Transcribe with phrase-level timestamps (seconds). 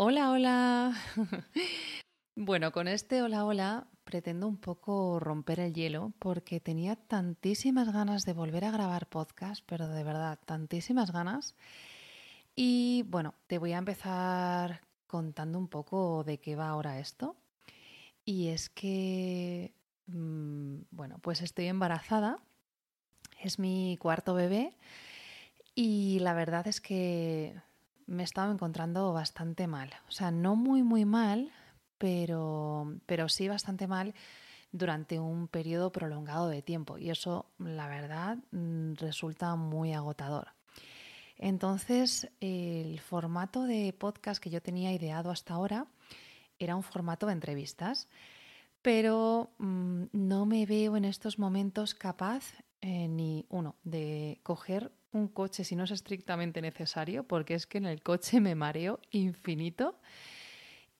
[0.00, 0.94] Hola, hola.
[2.36, 8.24] bueno, con este hola, hola pretendo un poco romper el hielo porque tenía tantísimas ganas
[8.24, 11.56] de volver a grabar podcast, pero de verdad, tantísimas ganas.
[12.54, 17.34] Y bueno, te voy a empezar contando un poco de qué va ahora esto.
[18.24, 19.74] Y es que,
[20.06, 22.38] mm, bueno, pues estoy embarazada.
[23.42, 24.76] Es mi cuarto bebé.
[25.74, 27.56] Y la verdad es que
[28.08, 29.90] me estaba encontrando bastante mal.
[30.08, 31.52] O sea, no muy, muy mal,
[31.98, 34.14] pero, pero sí bastante mal
[34.72, 36.98] durante un periodo prolongado de tiempo.
[36.98, 40.48] Y eso, la verdad, mm, resulta muy agotador.
[41.36, 45.86] Entonces, el formato de podcast que yo tenía ideado hasta ahora
[46.58, 48.08] era un formato de entrevistas,
[48.82, 55.28] pero mm, no me veo en estos momentos capaz eh, ni uno de coger un
[55.28, 59.98] coche si no es estrictamente necesario, porque es que en el coche me mareo infinito.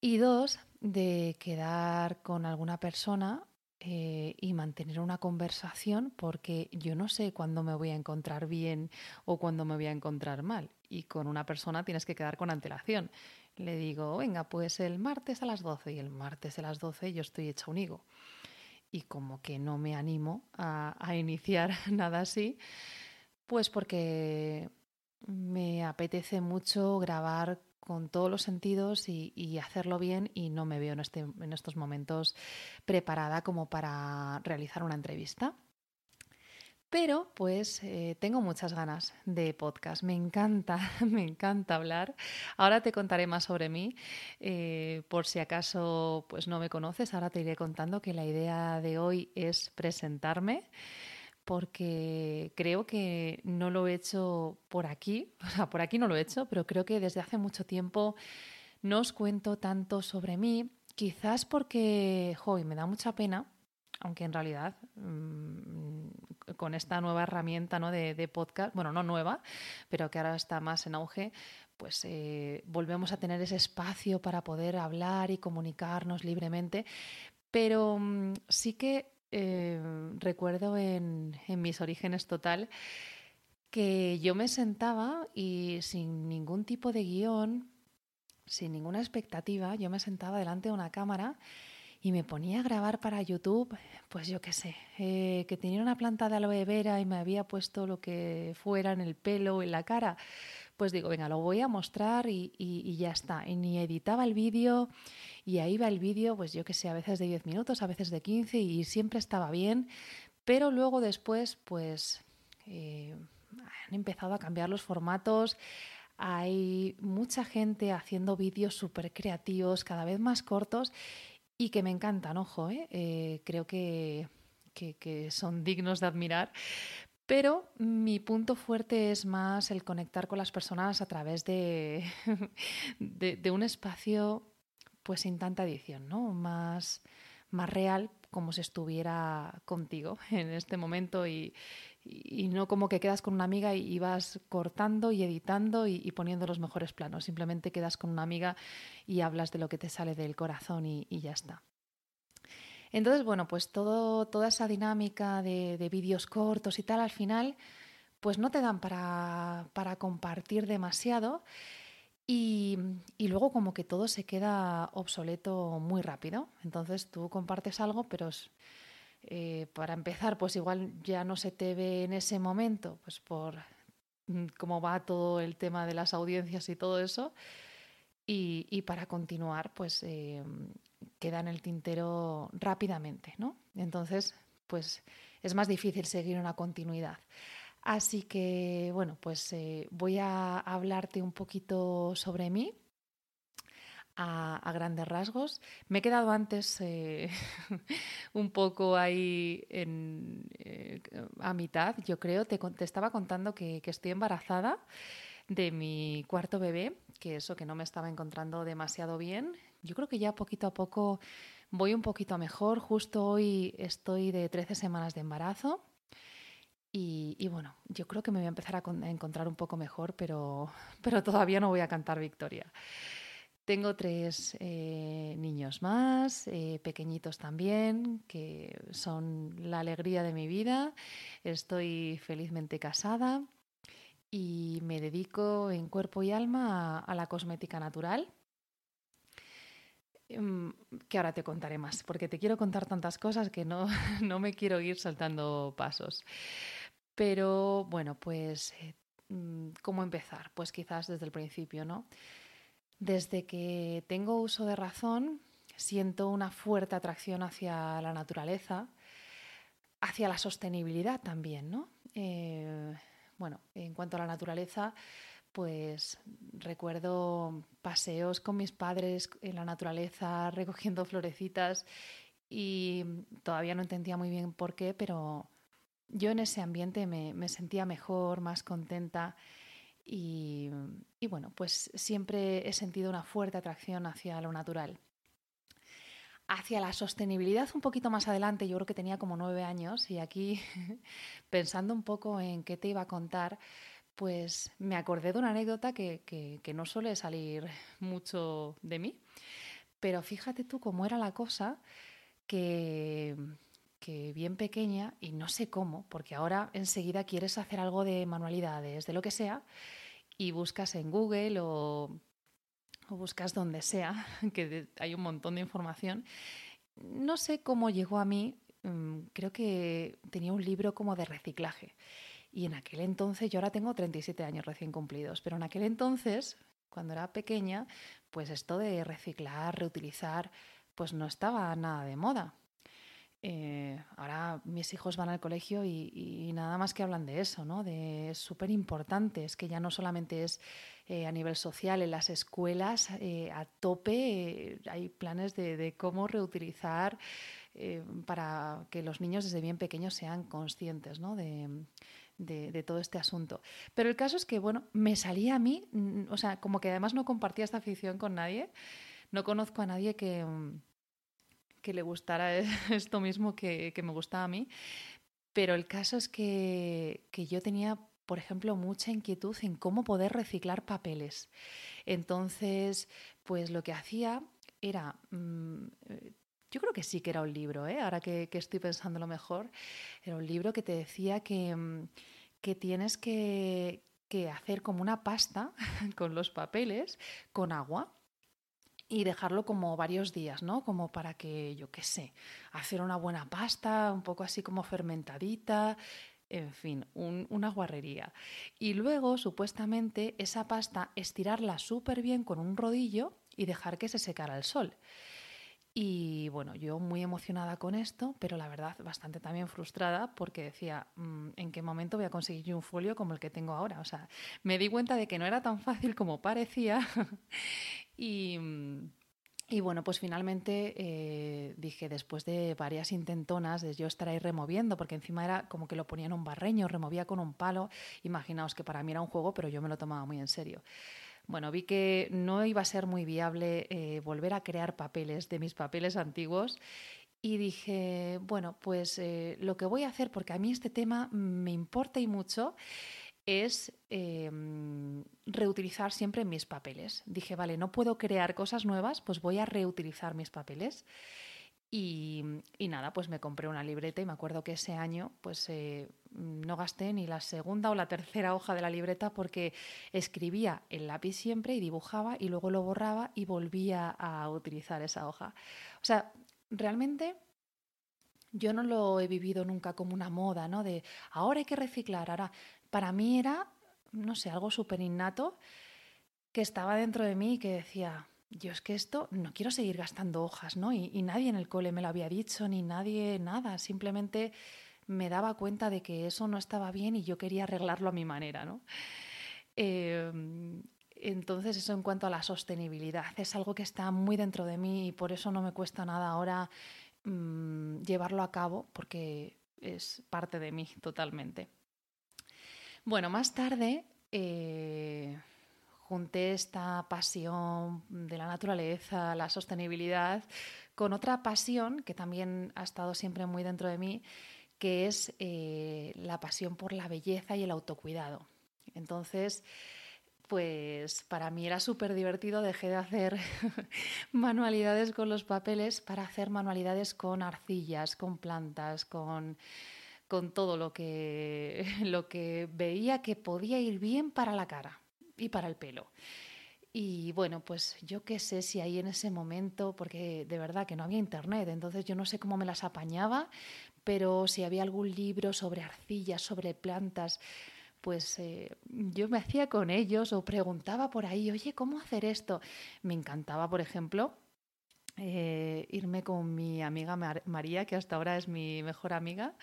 [0.01, 3.43] Y dos, de quedar con alguna persona
[3.81, 8.91] eh, y mantener una conversación porque yo no sé cuándo me voy a encontrar bien
[9.25, 10.71] o cuándo me voy a encontrar mal.
[10.89, 13.11] Y con una persona tienes que quedar con antelación.
[13.57, 17.13] Le digo, venga, pues el martes a las 12 y el martes a las 12
[17.13, 18.05] yo estoy hecha un higo.
[18.91, 22.59] Y como que no me animo a iniciar nada así,
[23.49, 24.71] pues porque
[25.27, 30.93] me apetece mucho grabar con todos los sentidos y, hacerlo bien y no me veo
[30.93, 32.37] en, este, en estos momentos
[32.85, 35.55] preparada como para realizar una entrevista.
[36.91, 42.15] Pero pues eh, tengo muchas ganas de podcast, me encanta, me encanta hablar.
[42.59, 43.97] Ahora te contaré más sobre mí,
[44.41, 48.83] eh, por si acaso pues no me conoces, ahora te iré contando que la idea
[48.83, 50.65] de hoy es presentarme
[51.49, 56.15] porque creo que no lo he hecho por aquí, o sea, por aquí no lo
[56.15, 58.17] he hecho, pero creo que desde hace mucho tiempo
[58.83, 63.47] no os cuento tanto sobre mí, quizás porque, hoy me da mucha pena,
[64.01, 67.91] aunque en realidad mm, con esta nueva herramienta ¿no?
[67.91, 69.41] de, podcast, bueno, no nueva,
[69.89, 71.33] pero que ahora está más en auge,
[71.79, 76.85] pues eh, volvemos a tener ese espacio para poder hablar y comunicarnos libremente,
[77.51, 82.71] pero mm, sí que Em, recuerdo en, mis orígenes total
[83.71, 87.69] que yo me sentaba y sin ningún tipo de guion,
[88.47, 91.39] sin ninguna expectativa, yo me sentaba delante de una cámara
[92.01, 93.77] y me ponía a grabar para YouTube,
[94.09, 97.45] pues yo qué sé, eh, que tenía una planta de aloe vera y me había
[97.45, 100.17] puesto lo que fuera en el pelo o en la cara,
[100.79, 103.47] pues digo, venga, lo voy a mostrar y, y ya está.
[103.47, 104.89] Y ni editaba el vídeo
[105.49, 107.87] y ahí va el vídeo, pues yo que sé, a veces de 10 minutos, a
[107.87, 109.89] veces de 15 y siempre estaba bien,
[110.45, 112.23] pero luego después pues
[112.67, 113.17] eh,
[113.57, 115.57] han empezado a cambiar los formatos,
[116.19, 120.93] hay mucha gente haciendo vídeos súper creativos, cada vez más cortos
[121.57, 122.87] y que me encantan, ojo, ¿eh?
[122.91, 124.29] Eh, creo que,
[124.75, 126.53] que, son dignos de admirar.
[127.25, 132.05] Pero mi punto fuerte es más el conectar con las personas a través de,
[132.99, 134.43] de un espacio
[135.09, 136.35] pues sin tanta edición, ¿no?
[136.35, 137.01] Más,
[137.51, 141.55] más real, como si estuviera contigo en este momento y,
[142.05, 146.59] no como que quedas con una amiga y, vas cortando y editando y, poniendo los
[146.59, 147.25] mejores planos.
[147.25, 148.55] Simplemente quedas con una amiga
[149.07, 151.63] y hablas de lo que te sale del corazón y, ya está.
[152.93, 157.57] Entonces, bueno, pues todo, toda esa dinámica de, de vídeos cortos y tal, al final,
[158.21, 161.43] pues no te dan para, para compartir demasiado.
[162.31, 162.79] Y,
[163.19, 166.51] luego como que todo se queda obsoleto muy rápido.
[166.63, 168.29] Entonces tú compartes algo, pero
[169.23, 173.57] eh, para empezar, pues igual ya no se te ve en ese momento, pues por
[174.27, 177.33] mm, cómo va todo el tema de las audiencias y todo eso.
[178.27, 180.45] Y, para continuar, pues eh,
[181.19, 183.57] queda en el tintero rápidamente, ¿no?
[183.75, 184.35] Entonces,
[184.67, 185.03] pues
[185.43, 187.19] es más difícil seguir una continuidad.
[187.89, 192.75] Así que, bueno, pues eh, voy a hablarte un poquito sobre mí.
[194.15, 195.63] A, grandes rasgos.
[195.89, 197.31] Me he quedado antes eh,
[198.35, 201.01] un poco ahí eh,
[201.41, 202.45] a mitad, yo creo.
[202.45, 204.85] Te, estaba contando que, que, estoy embarazada
[205.49, 209.55] de mi cuarto bebé, que eso que no me estaba encontrando demasiado bien.
[209.81, 211.21] Yo creo que ya poquito a poco
[211.71, 212.81] voy un poquito mejor.
[212.81, 215.89] Justo hoy estoy de 13 semanas de embarazo.
[216.91, 220.71] Y, bueno, yo creo que me voy a empezar a, encontrar un poco mejor, pero,
[221.03, 222.73] pero, todavía no voy a cantar victoria.
[223.65, 230.95] Tengo tres eh, niños más, eh, pequeñitos también, que son la alegría de mi vida.
[231.45, 233.43] Estoy felizmente casada
[234.31, 238.33] y me dedico en cuerpo y alma a, la cosmética natural.
[240.31, 240.73] em,
[241.09, 243.87] que ahora te contaré más, porque te quiero contar tantas cosas que no,
[244.23, 246.25] no me quiero ir saltando pasos.
[247.19, 248.95] Pero bueno, pues, eh,
[249.29, 250.53] mm, ¿cómo empezar?
[250.55, 252.05] Pues quizás desde el principio, ¿no?
[253.01, 255.41] Desde que tengo uso de razón,
[255.75, 258.87] siento una fuerte atracción hacia la naturaleza,
[260.01, 261.89] hacia la sostenibilidad también, ¿no?
[262.15, 262.95] Eh,
[263.37, 264.95] bueno, en cuanto a la naturaleza,
[265.51, 266.21] pues
[266.53, 271.85] recuerdo paseos con mis padres en la naturaleza recogiendo florecitas
[272.49, 273.05] y
[273.43, 275.49] todavía no entendía muy bien por qué, pero
[276.09, 279.37] yo en ese ambiente me, sentía mejor, más contenta
[280.05, 280.71] y,
[281.29, 284.99] bueno, pues siempre he sentido una fuerte atracción hacia lo natural.
[286.47, 290.19] Hacia la sostenibilidad un poquito más adelante, yo creo que tenía como nueve años y
[290.19, 290.63] aquí
[291.51, 293.59] pensando un poco en qué te iba a contar,
[294.17, 297.67] pues me acordé de una anécdota que, no suele salir
[298.01, 299.21] mucho de mí,
[300.01, 301.79] pero fíjate tú cómo era la cosa
[302.47, 303.37] que,
[304.35, 309.13] bien pequeña, y no sé cómo, porque ahora enseguida quieres hacer algo de manualidades, de
[309.13, 309.63] lo que sea,
[310.37, 312.19] y buscas en Google o,
[313.09, 316.25] o buscas donde sea, que hay un montón de información.
[316.97, 321.95] No sé cómo llegó a mí, mm, creo que tenía un libro como de reciclaje.
[322.51, 326.57] Y en aquel entonces, yo ahora tengo 37 años recién cumplidos, pero en aquel entonces,
[326.89, 327.87] cuando era pequeña,
[328.31, 330.51] pues esto de reciclar, reutilizar,
[330.95, 332.55] pues no estaba nada de moda.
[333.41, 337.85] Eh, ahora mis hijos van al colegio y, nada más que hablan de eso, ¿no?
[337.85, 340.61] De súper importante, es que ya no solamente es
[341.07, 347.19] eh, a nivel social, en las escuelas eh, a tope hay planes de, cómo reutilizar
[348.27, 351.21] para que los niños desde bien pequeños sean conscientes.
[351.21, 351.85] De,
[352.39, 353.61] de, todo este asunto.
[353.95, 356.89] Pero el caso es que, bueno, me salía a mí, mm, o sea, como que
[356.89, 358.71] además no compartía esta afición con nadie,
[359.33, 360.81] no conozco a nadie que, mm,
[361.89, 362.59] que le gustara
[362.91, 364.69] esto mismo que, me gustaba a mí,
[365.55, 370.85] pero el caso es que, yo tenía por ejemplo, mucha inquietud en cómo poder reciclar
[370.85, 371.49] papeles.
[372.05, 373.09] Entonces,
[373.43, 374.43] pues lo que hacía
[374.83, 375.87] era, mm,
[376.71, 378.03] yo creo que sí que era un libro, ¿eh?
[378.03, 379.71] ahora que, que, estoy pensando lo mejor,
[380.23, 382.09] era un libro que te decía que, mm,
[382.61, 385.73] que tienes que, que hacer como una pasta
[386.15, 387.19] con los papeles,
[387.55, 388.13] con agua,
[389.09, 390.85] y dejarlo como varios días, ¿no?
[390.85, 392.35] Como para que, yo qué sé,
[392.73, 395.97] hacer una buena pasta, un poco así como fermentadita,
[396.51, 398.33] en fin, una guarrería.
[398.79, 404.19] Y luego, supuestamente, esa pasta estirarla súper bien con un rodillo y dejar que se
[404.19, 404.95] secara al sol.
[406.01, 411.09] Y bueno, yo muy emocionada con esto, pero la verdad bastante también frustrada porque decía,
[411.17, 413.99] mm, ¿en qué momento voy a conseguir un folio como el que tengo ahora?
[413.99, 414.29] O sea,
[414.63, 417.01] me di cuenta de que no era tan fácil como parecía
[418.17, 418.61] y...
[419.71, 424.97] Y bueno, pues finalmente eh, dije, después de varias intentonas, de yo estar ahí removiendo,
[424.97, 427.91] porque encima era como que lo ponía en un barreño, removía con un palo.
[428.23, 430.83] Imaginaos que para mí era un juego, pero yo me lo tomaba muy en serio.
[431.49, 435.59] Bueno, vi que no iba a ser muy viable eh, volver a crear papeles de
[435.59, 436.79] mis papeles antiguos
[437.41, 441.29] y dije, bueno, pues eh, lo que voy a hacer, porque a mí este tema
[441.33, 442.77] me importa y mucho,
[443.47, 447.23] es em, reutilizar siempre mis papeles.
[447.25, 451.07] Dije, vale, no puedo crear cosas nuevas, pues voy a reutilizar mis papeles.
[451.91, 452.45] Y,
[452.81, 456.77] nada, pues me compré una libreta y me acuerdo que ese año pues eh, no
[456.77, 459.73] gasté ni la segunda o la tercera hoja de la libreta porque
[460.13, 465.27] escribía el lápiz siempre y dibujaba y luego lo borraba y volvía a utilizar esa
[465.27, 465.55] hoja.
[466.03, 466.31] O sea,
[466.71, 467.37] realmente
[468.53, 470.83] yo no lo he vivido nunca como una moda, ¿no?
[470.83, 472.53] De ahora hay que reciclar, ahora
[472.91, 473.67] para mí era,
[474.13, 475.57] no sé, algo súper innato
[476.53, 479.97] que estaba dentro de mí y que decía, yo es que esto no quiero seguir
[479.97, 480.93] gastando hojas, ¿no?
[480.93, 483.79] Y, nadie en el cole me lo había dicho, ni nadie, nada.
[483.79, 484.53] Simplemente
[485.07, 488.25] me daba cuenta de que eso no estaba bien y yo quería arreglarlo a mi
[488.25, 488.81] manera, ¿no?
[489.77, 490.83] Em,
[491.17, 495.09] entonces, eso en cuanto a la sostenibilidad, es algo que está muy dentro de mí
[495.09, 496.71] y por eso no me cuesta nada ahora
[497.25, 501.69] mm, llevarlo a cabo, porque es parte de mí totalmente.
[503.05, 505.39] Bueno, más tarde eh,
[506.09, 510.43] junté esta pasión de la naturaleza, la sostenibilidad,
[510.95, 514.23] con otra pasión que también ha estado siempre muy dentro de mí,
[514.79, 518.49] que es eh, la pasión por la belleza y el autocuidado.
[518.95, 519.65] Entonces,
[520.49, 523.37] pues para mí era súper divertido, dejé de hacer
[524.33, 529.59] manualidades con los papeles para hacer manualidades con arcillas, con plantas, con,
[530.27, 535.03] con todo lo que, lo que veía que podía ir bien para la cara
[535.39, 536.11] y para el pelo.
[536.93, 540.97] Y bueno, pues yo qué sé si ahí en ese momento, porque de verdad que
[540.97, 543.51] no había internet, entonces yo no sé cómo me las apañaba,
[544.05, 547.41] pero si había algún libro sobre arcillas, sobre plantas,
[548.01, 552.61] pues eh, yo me hacía con ellos o preguntaba por ahí, oye, ¿cómo hacer esto?
[553.03, 554.33] Me encantaba, por ejemplo,
[555.19, 559.55] eh, irme con mi amiga María, que hasta ahora es mi mejor amiga,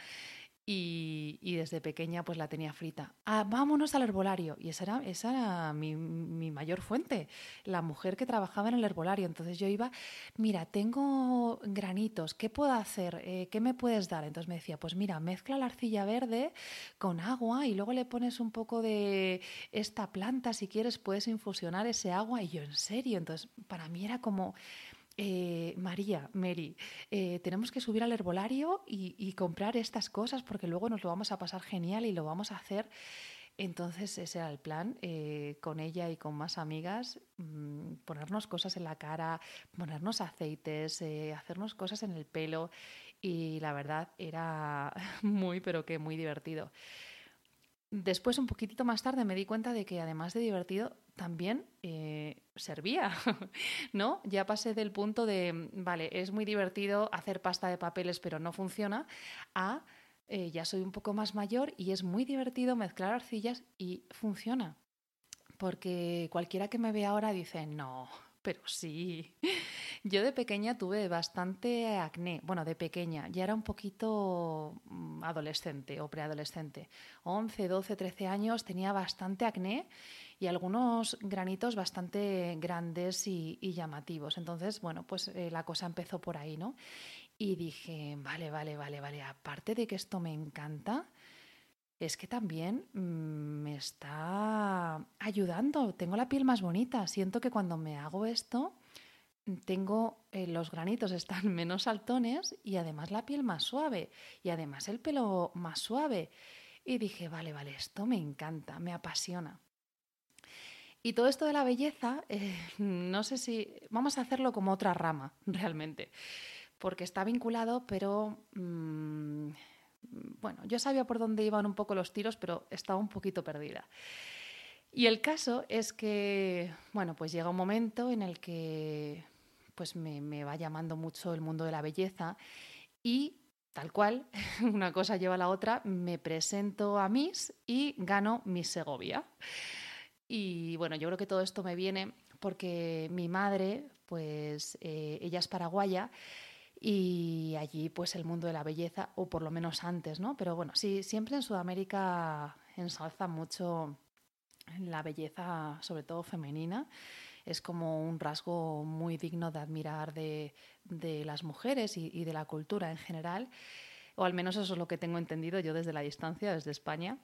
[0.68, 3.14] y, desde pequeña pues la tenía frita.
[3.26, 4.58] Ah, vámonos al herbolario.
[4.60, 7.28] Y esa era, esa era mi, mayor fuente,
[7.66, 9.26] la mujer que trabajaba en el herbolario.
[9.26, 9.92] Entonces yo iba,
[10.38, 13.22] mira, tengo granitos, ¿qué puedo hacer?
[13.24, 14.24] Eh, ¿Qué me puedes dar?
[14.24, 16.52] Entonces me decía, pues mira, mezcla la arcilla verde
[16.98, 19.42] con agua y luego le pones un poco de
[19.72, 22.42] esta planta, si quieres puedes infusionar ese agua.
[22.42, 24.56] Y yo, en serio, entonces para mí era como
[25.18, 26.76] eh, María, Mary,
[27.10, 31.32] eh, tenemos que subir al herbolario y, comprar estas cosas porque luego nos lo vamos
[31.32, 32.90] a pasar genial y lo vamos a hacer.
[33.58, 38.76] Entonces ese era el plan, eh, con ella y con más amigas, mm, ponernos cosas
[38.76, 39.40] en la cara,
[39.78, 41.02] ponernos aceites,
[41.34, 42.70] hacernos cosas en el pelo
[43.22, 46.72] y la verdad era muy, pero que muy divertido.
[47.92, 52.42] Después, un poquitito más tarde, me di cuenta de que además de divertido, también eh,
[52.56, 53.12] servía,
[53.94, 54.22] ¿no?
[54.24, 58.52] Ya pasé del punto de, vale, es muy divertido hacer pasta de papeles, pero no
[58.52, 59.08] funciona,
[59.54, 59.84] a
[60.28, 64.78] eh, ya soy un poco más mayor y es muy divertido mezclar arcillas y funciona.
[65.58, 68.10] Porque cualquiera que me vea ahora dice, no,
[68.46, 69.34] pero sí.
[70.04, 72.40] Yo de pequeña tuve bastante acné.
[72.44, 76.88] Bueno, de pequeña, ya era un poquito mm, adolescente o preadolescente.
[77.24, 79.88] 11, 12, 13 años tenía bastante acné
[80.40, 84.38] y algunos granitos bastante grandes y, llamativos.
[84.38, 86.76] Entonces, bueno, pues eh, la cosa empezó por ahí, ¿no?
[87.40, 91.08] Y dije, vale, vale, vale, vale, aparte de que esto me encanta,
[92.00, 93.00] es que también mm,
[93.64, 95.94] me está ayudando.
[95.94, 97.08] Tengo la piel más bonita.
[97.08, 98.74] Siento que cuando me hago esto,
[99.66, 104.10] tengo eh, los granitos están menos saltones y además la piel más suave
[104.44, 106.30] y además el pelo más suave.
[106.84, 109.60] Y dije, vale, vale, esto me encanta, me apasiona.
[111.02, 114.94] Y todo esto de la belleza, eh, no sé si vamos a hacerlo como otra
[114.94, 116.12] rama, realmente,
[116.78, 119.50] porque está vinculado, pero mm,
[120.42, 123.88] bueno, yo sabía por dónde iban un poco los tiros, pero estaba un poquito perdida.
[124.92, 129.26] Y el caso es que, bueno, pues llega un momento en el que
[129.76, 132.38] pues me, va llamando mucho el mundo de la belleza
[133.04, 133.36] y
[133.74, 134.26] tal cual,
[134.62, 139.26] una cosa lleva a la otra, me presento a Miss y gano Miss Segovia.
[140.30, 145.40] Y bueno, yo creo que todo esto me viene porque mi madre, pues eh, ella
[145.40, 146.10] es paraguaya
[146.88, 150.38] y allí pues el mundo de la belleza, o por lo menos antes, ¿no?
[150.38, 153.98] Pero bueno, sí, siempre en Sudamérica ensalza mucho
[154.78, 156.88] la belleza, sobre todo femenina.
[157.44, 160.54] Es como un rasgo muy digno de admirar de,
[161.26, 163.50] las mujeres y, y de la cultura en general,
[164.14, 167.18] o al menos eso es lo que tengo entendido yo desde la distancia, desde España.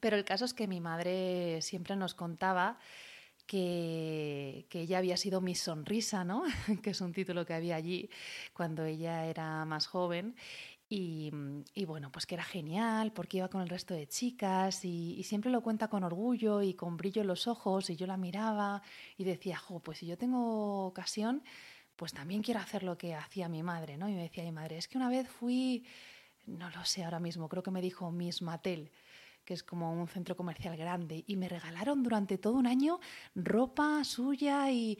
[0.00, 2.80] Pero el caso es que mi madre siempre nos contaba
[3.46, 6.42] que, ella había sido mi sonrisa, ¿no?
[6.82, 8.10] que es un título que había allí
[8.52, 10.36] cuando ella era más joven.
[10.88, 11.32] Y,
[11.84, 15.60] bueno, pues que era genial porque iba con el resto de chicas y, siempre lo
[15.60, 18.82] cuenta con orgullo y con brillo en los ojos y yo la miraba
[19.16, 21.42] y decía, jo, pues si yo tengo ocasión,
[21.96, 24.08] pues también quiero hacer lo que hacía mi madre, ¿no?
[24.08, 25.84] Y me decía mi madre, es que una vez fui,
[26.46, 28.92] no lo sé ahora mismo, creo que me dijo Miss Mattel
[29.46, 33.00] que es como un centro comercial grande, y me regalaron durante todo un año
[33.34, 34.98] ropa suya y,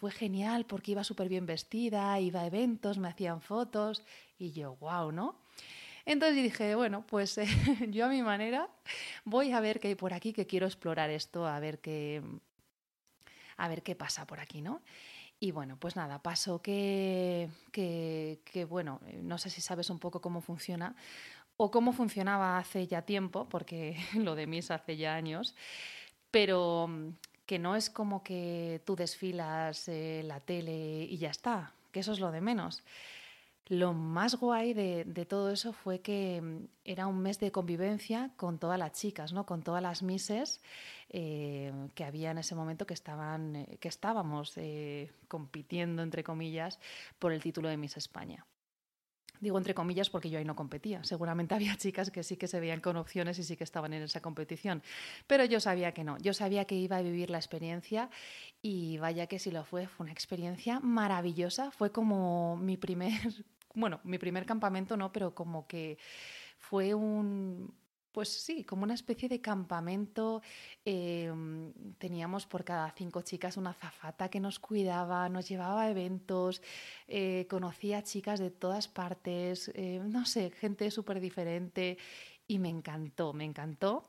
[0.00, 4.02] fue genial porque iba súper bien vestida, iba a eventos, me hacían fotos
[4.38, 5.36] y yo, wow, ¿no?
[6.06, 7.38] Entonces dije, bueno, pues
[7.90, 8.68] yo a mi manera
[9.24, 12.22] voy a ver qué hay por aquí, que quiero explorar esto, a ver qué,
[13.58, 14.80] a ver qué pasa por aquí, ¿no?
[15.38, 20.20] Y bueno, pues nada, pasó que, que, que, bueno, no sé si sabes un poco
[20.20, 20.94] cómo funciona
[21.56, 25.54] o cómo funcionaba hace ya tiempo, porque lo de Miss hace ya años,
[26.30, 27.10] pero mm,
[27.46, 32.12] que no es como que tú desfilas eh, la tele y ya está, que eso
[32.12, 32.82] es lo de menos.
[33.68, 38.58] Lo más guay de, todo eso fue que mm, era un mes de convivencia con
[38.58, 39.46] todas las chicas, ¿no?
[39.46, 40.60] con todas las misses
[41.10, 44.56] eh, que había en ese momento que, estaban, eh, que estábamos
[45.28, 46.80] compitiendo, entre comillas,
[47.18, 48.46] por el título de Miss España.
[49.42, 51.02] Digo entre comillas porque yo ahí no competía.
[51.02, 54.04] Seguramente había chicas que sí que se veían con opciones y sí que estaban en
[54.04, 54.84] esa competición.
[55.26, 56.16] Pero yo sabía que no.
[56.18, 58.08] Yo sabía que iba a vivir la experiencia
[58.62, 61.72] y vaya que si lo fue, fue una experiencia maravillosa.
[61.72, 63.10] Fue como mi primer,
[63.74, 65.98] bueno, mi primer campamento no, pero como que
[66.56, 67.74] fue un,
[68.12, 70.42] pues sí, como una especie de campamento.
[70.84, 76.62] Em, teníamos por cada cinco chicas una zafata que nos cuidaba, nos llevaba a eventos,
[77.08, 81.98] eh, conocía chicas de todas partes, eh, no sé, gente súper diferente
[82.46, 84.04] y me encantó, me encantó.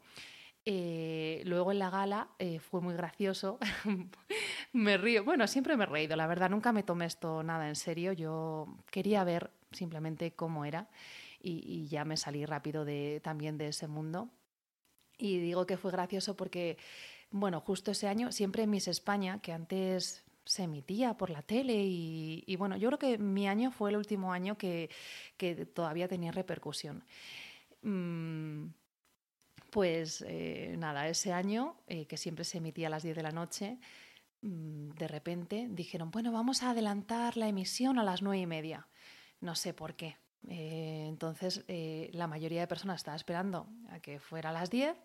[0.65, 2.29] Eh, luego en la gala
[2.69, 3.57] fue muy gracioso.
[4.73, 5.23] me río.
[5.23, 8.13] Bueno, siempre me he reído, la verdad, nunca me tomé esto nada en serio.
[8.13, 10.87] Yo quería ver simplemente cómo era
[11.43, 14.29] y, ya me salí rápido de, también de ese mundo.
[15.17, 16.77] Y digo que fue gracioso porque,
[17.29, 21.75] bueno, justo ese año, siempre en Miss España, que antes se emitía por la tele
[21.75, 24.89] y, bueno, yo creo que mi año fue el último año que,
[25.37, 27.03] que todavía tenía repercusión.
[27.81, 28.67] Mm,
[29.69, 33.31] pues eh, nada, ese año, eh, que siempre se emitía a las 10 de la
[33.31, 33.79] noche,
[34.41, 38.87] mm, de repente dijeron, bueno, vamos a adelantar la emisión a las 9 y media.
[39.41, 40.17] No sé por qué,
[40.49, 44.95] eh, entonces, eh, la mayoría de personas estaba esperando a que fuera a las 10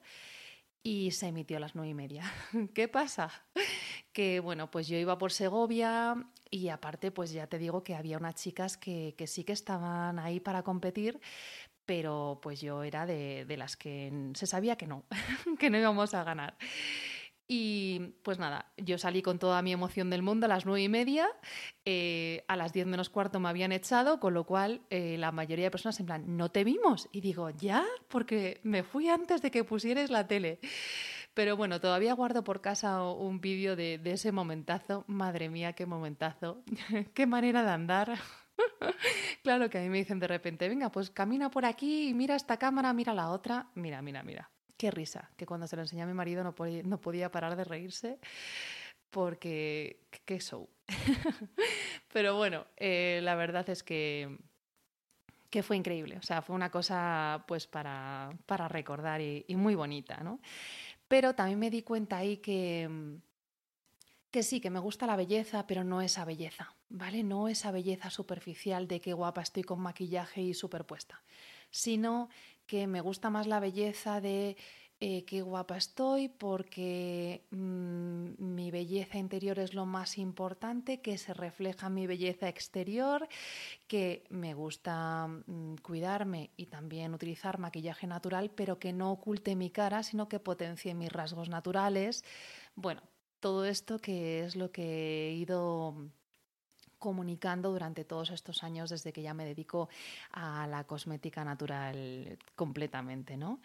[0.83, 2.33] y se emitió a las 9 y media.
[2.75, 3.31] ¿Qué pasa?
[4.13, 6.17] Que bueno, pues yo iba por Segovia
[6.51, 10.41] y aparte, pues ya te digo que había unas chicas que, sí que estaban ahí
[10.41, 11.21] para competir,
[11.87, 15.05] pero pues yo era de, de las que se sabía que no,
[15.59, 16.57] que no íbamos a ganar.
[17.51, 20.89] Y pues nada, yo salí con toda mi emoción del mundo a las nueve y
[20.91, 21.27] media,
[21.87, 25.65] eh, a las diez menos cuarto me habían echado, con lo cual eh, la mayoría
[25.65, 27.09] de personas en plan, no te vimos.
[27.11, 30.61] Y digo, ya, porque me fui antes de que pusieras la tele.
[31.33, 35.05] Pero bueno, todavía guardo por casa un vídeo de, de ese momentazo.
[35.07, 36.63] Madre mía, qué momentazo.
[37.15, 38.19] qué manera de andar.
[39.43, 42.59] claro que a mí me dicen de repente, venga, pues camina por aquí, mira esta
[42.59, 43.71] cámara, mira la otra.
[43.75, 47.31] Mira, mira, mira qué risa, que cuando se lo enseñé a mi marido no podía,
[47.31, 48.19] parar de reírse
[49.11, 50.69] porque qué show.
[52.13, 54.39] Pero bueno, eh, la verdad es que,
[55.51, 60.19] que fue increíble, o sea, fue una cosa pues para, para recordar y, muy bonita,
[60.23, 60.41] ¿no?
[61.09, 63.19] Pero también me di cuenta ahí que,
[64.31, 67.25] que sí, que me gusta la belleza, pero no esa belleza, ¿vale?
[67.25, 71.23] No esa belleza superficial de qué guapa estoy con maquillaje y superpuesta,
[71.71, 72.29] sino
[72.69, 74.57] que me gusta más la belleza de
[75.01, 81.35] eh, qué guapa estoy porque mm, mi belleza interior es lo más importante, que se
[81.35, 83.27] refleja mi belleza exterior,
[83.87, 89.71] que me gusta mm, cuidarme y también utilizar maquillaje natural, pero que no oculte mi
[89.71, 92.23] cara, sino que potencie mis rasgos naturales.
[92.75, 93.03] Bueno,
[93.41, 96.11] todo esto que es lo que he ido
[96.99, 99.89] comunicando durante todos estos años desde que ya me dedico
[100.33, 103.61] a la cosmética natural completamente, ¿no?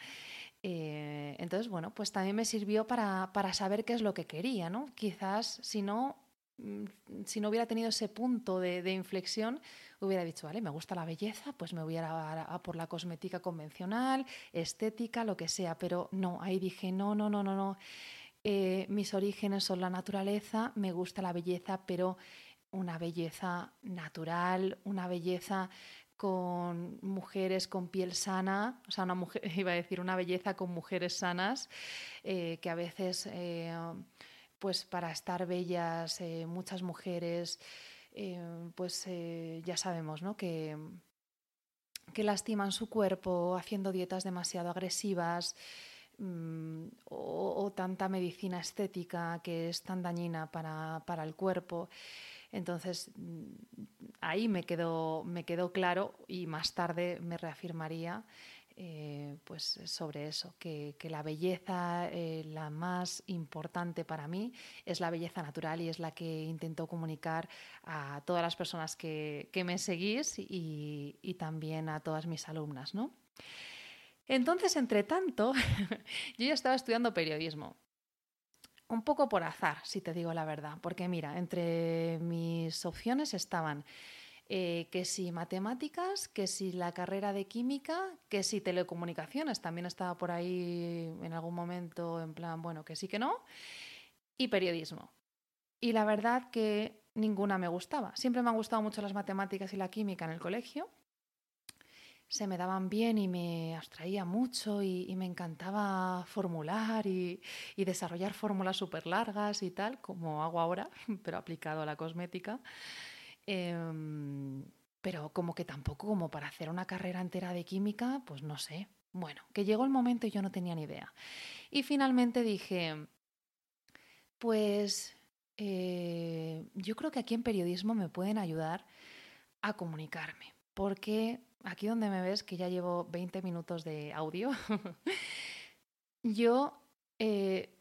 [0.61, 4.87] Eh, entonces, bueno, pues también me sirvió para, saber qué es lo que quería, ¿no?
[4.95, 6.15] Quizás si no,
[6.57, 6.85] mm,
[7.25, 9.59] si no hubiera tenido ese punto de, inflexión,
[9.99, 13.41] hubiera dicho, vale, me gusta la belleza, pues me voy a, a, por la cosmética
[13.41, 17.77] convencional, estética, lo que sea, pero no, ahí dije, no, no, no, no, no.
[18.45, 22.17] Eh, mis orígenes son la naturaleza, me gusta la belleza, pero
[22.73, 25.69] una belleza natural, una belleza
[26.17, 30.71] con mujeres con piel sana, o sea, una mujer, iba a decir una belleza con
[30.71, 31.69] mujeres sanas,
[32.23, 33.75] eh, que a veces, eh,
[34.59, 37.59] pues para estar bellas, eh, muchas mujeres,
[38.75, 39.07] pues
[39.65, 40.37] ya sabemos, ¿no?
[40.37, 40.77] Que,
[42.13, 45.55] que lastiman su cuerpo haciendo dietas demasiado agresivas,
[46.19, 51.89] mm, o, tanta medicina estética que es tan dañina para, para el cuerpo.
[52.53, 53.45] Entonces, mm,
[54.21, 58.23] ahí me quedó, me quedó claro y más tarde me reafirmaría
[58.75, 64.53] eh, pues sobre eso, que, la belleza, eh, la más importante para mí,
[64.85, 67.49] es la belleza natural y es la que intento comunicar
[67.83, 72.95] a todas las personas que, me seguís y, y, también a todas mis alumnas.
[72.95, 73.11] ¿no?
[74.27, 75.53] Entonces, entre tanto,
[76.37, 77.75] yo ya estaba estudiando periodismo
[78.93, 83.83] un poco por azar, si te digo la verdad, porque mira, entre mis opciones estaban
[84.49, 90.17] eh, que si matemáticas, que si la carrera de química, que si telecomunicaciones, también estaba
[90.17, 93.43] por ahí en algún momento en plan, bueno, que sí que no,
[94.37, 95.11] y periodismo.
[95.79, 98.15] Y la verdad que ninguna me gustaba.
[98.15, 100.89] Siempre me han gustado mucho las matemáticas y la química en el colegio,
[102.33, 107.39] se me daban bien y me abstraía mucho y, me encantaba formular y,
[107.77, 110.89] desarrollar fórmulas súper largas y tal, como hago ahora,
[111.23, 112.59] pero aplicado a la cosmética.
[113.45, 114.65] Em,
[114.99, 118.87] pero como que tampoco como para hacer una carrera entera de química, pues no sé.
[119.11, 121.13] Bueno, que llegó el momento y yo no tenía ni idea.
[121.69, 122.95] Y finalmente dije,
[124.39, 125.15] pues
[125.57, 128.87] eh, yo creo que aquí en periodismo me pueden ayudar
[129.61, 134.51] a comunicarme porque aquí donde me ves, que ya llevo 20 minutos de audio,
[136.23, 136.77] yo
[137.19, 137.73] eh,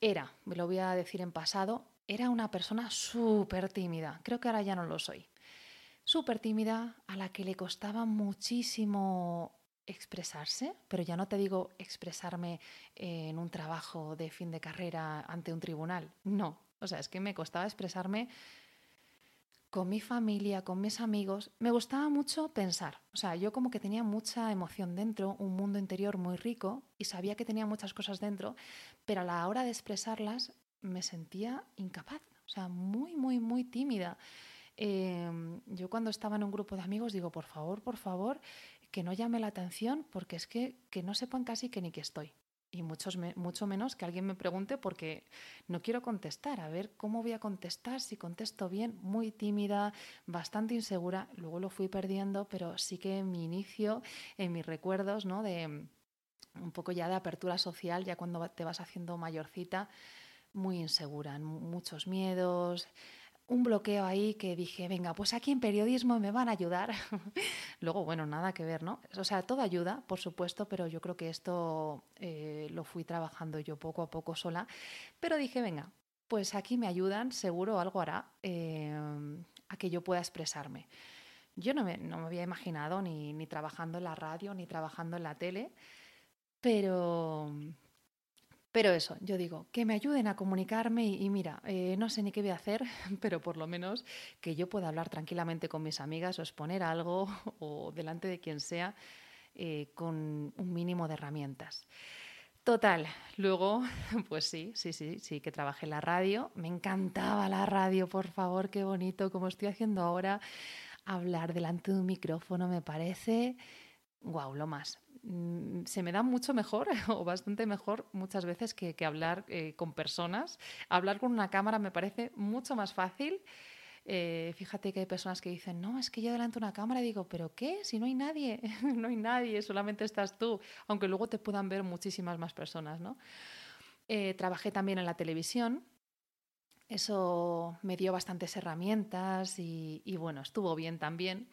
[0.00, 4.20] era, me lo voy a decir en pasado, era una persona súper tímida.
[4.22, 5.26] Creo que ahora ya no lo soy.
[6.04, 12.60] Súper tímida, a la que le costaba muchísimo expresarse, pero ya no te digo expresarme
[12.94, 16.12] en un trabajo de fin de carrera ante un tribunal.
[16.24, 18.28] No, o sea, es que me costaba expresarme
[19.74, 21.50] con mi familia, con mis amigos.
[21.58, 23.00] Me gustaba mucho pensar.
[23.12, 27.06] O sea, yo como que tenía mucha emoción dentro, un mundo interior muy rico y
[27.06, 28.54] sabía que tenía muchas cosas dentro,
[29.04, 32.22] pero a la hora de expresarlas me sentía incapaz.
[32.46, 34.16] O sea, muy, muy, muy tímida.
[34.76, 38.40] Em, yo cuando estaba en un grupo de amigos digo, por favor, por favor,
[38.92, 42.00] que no llame la atención porque es que, que no sepan casi que ni que
[42.00, 42.32] estoy.
[42.74, 45.22] Y muchos mucho menos que alguien me pregunte porque
[45.68, 46.60] no quiero contestar.
[46.60, 49.92] A ver cómo voy a contestar, si contesto bien, muy tímida,
[50.26, 51.28] bastante insegura.
[51.36, 54.02] Luego lo fui perdiendo, pero sí que en mi inicio,
[54.38, 55.44] en mis recuerdos, ¿no?
[55.44, 55.86] De
[56.60, 59.88] un poco ya de apertura social, ya cuando te vas haciendo mayorcita,
[60.52, 62.88] muy insegura, muchos miedos,
[63.46, 66.92] un bloqueo ahí que dije, venga, pues aquí en periodismo me van a ayudar.
[67.80, 69.00] Luego, bueno, nada que ver, ¿no?
[69.16, 73.60] O sea, todo ayuda, por supuesto, pero yo creo que esto eh, lo fui trabajando
[73.60, 74.66] yo poco a poco sola.
[75.20, 75.90] Pero dije, venga,
[76.28, 78.96] pues aquí me ayudan, seguro algo hará eh,
[79.68, 80.88] a que yo pueda expresarme.
[81.56, 85.16] Yo no me, no me había imaginado ni, ni trabajando en la radio, ni trabajando
[85.16, 85.70] en la tele,
[86.60, 87.54] pero
[88.74, 92.32] pero eso, yo digo, que me ayuden a comunicarme y, mira, eh, no sé ni
[92.32, 92.82] qué voy a hacer,
[93.20, 94.04] pero por lo menos
[94.40, 97.28] que yo pueda hablar tranquilamente con mis amigas o exponer algo
[97.60, 98.96] o delante de quien sea
[99.54, 101.86] eh, con un mínimo de herramientas.
[102.64, 103.06] Total,
[103.36, 103.84] luego,
[104.28, 106.50] pues sí, sí, sí, sí, que trabajé en la radio.
[106.56, 110.40] Me encantaba la radio, por favor, qué bonito, como estoy haciendo ahora,
[111.04, 113.56] hablar delante de un micrófono me parece,
[114.20, 114.98] guau, lo más.
[115.24, 119.92] Mm, se me da mucho mejor o bastante mejor muchas veces que, hablar eh, con
[119.92, 120.58] personas.
[120.88, 123.40] Hablar con una cámara me parece mucho más fácil.
[124.06, 127.00] Eh, fíjate que hay personas que dicen, no, es que yo delante de una cámara
[127.00, 127.80] digo, ¿pero qué?
[127.84, 131.82] Si no hay nadie, no hay nadie, solamente estás tú, aunque luego te puedan ver
[131.82, 133.16] muchísimas más personas, ¿no?
[134.06, 135.82] Eh, trabajé también en la televisión,
[136.90, 141.48] eso me dio bastantes herramientas y, y bueno, estuvo bien también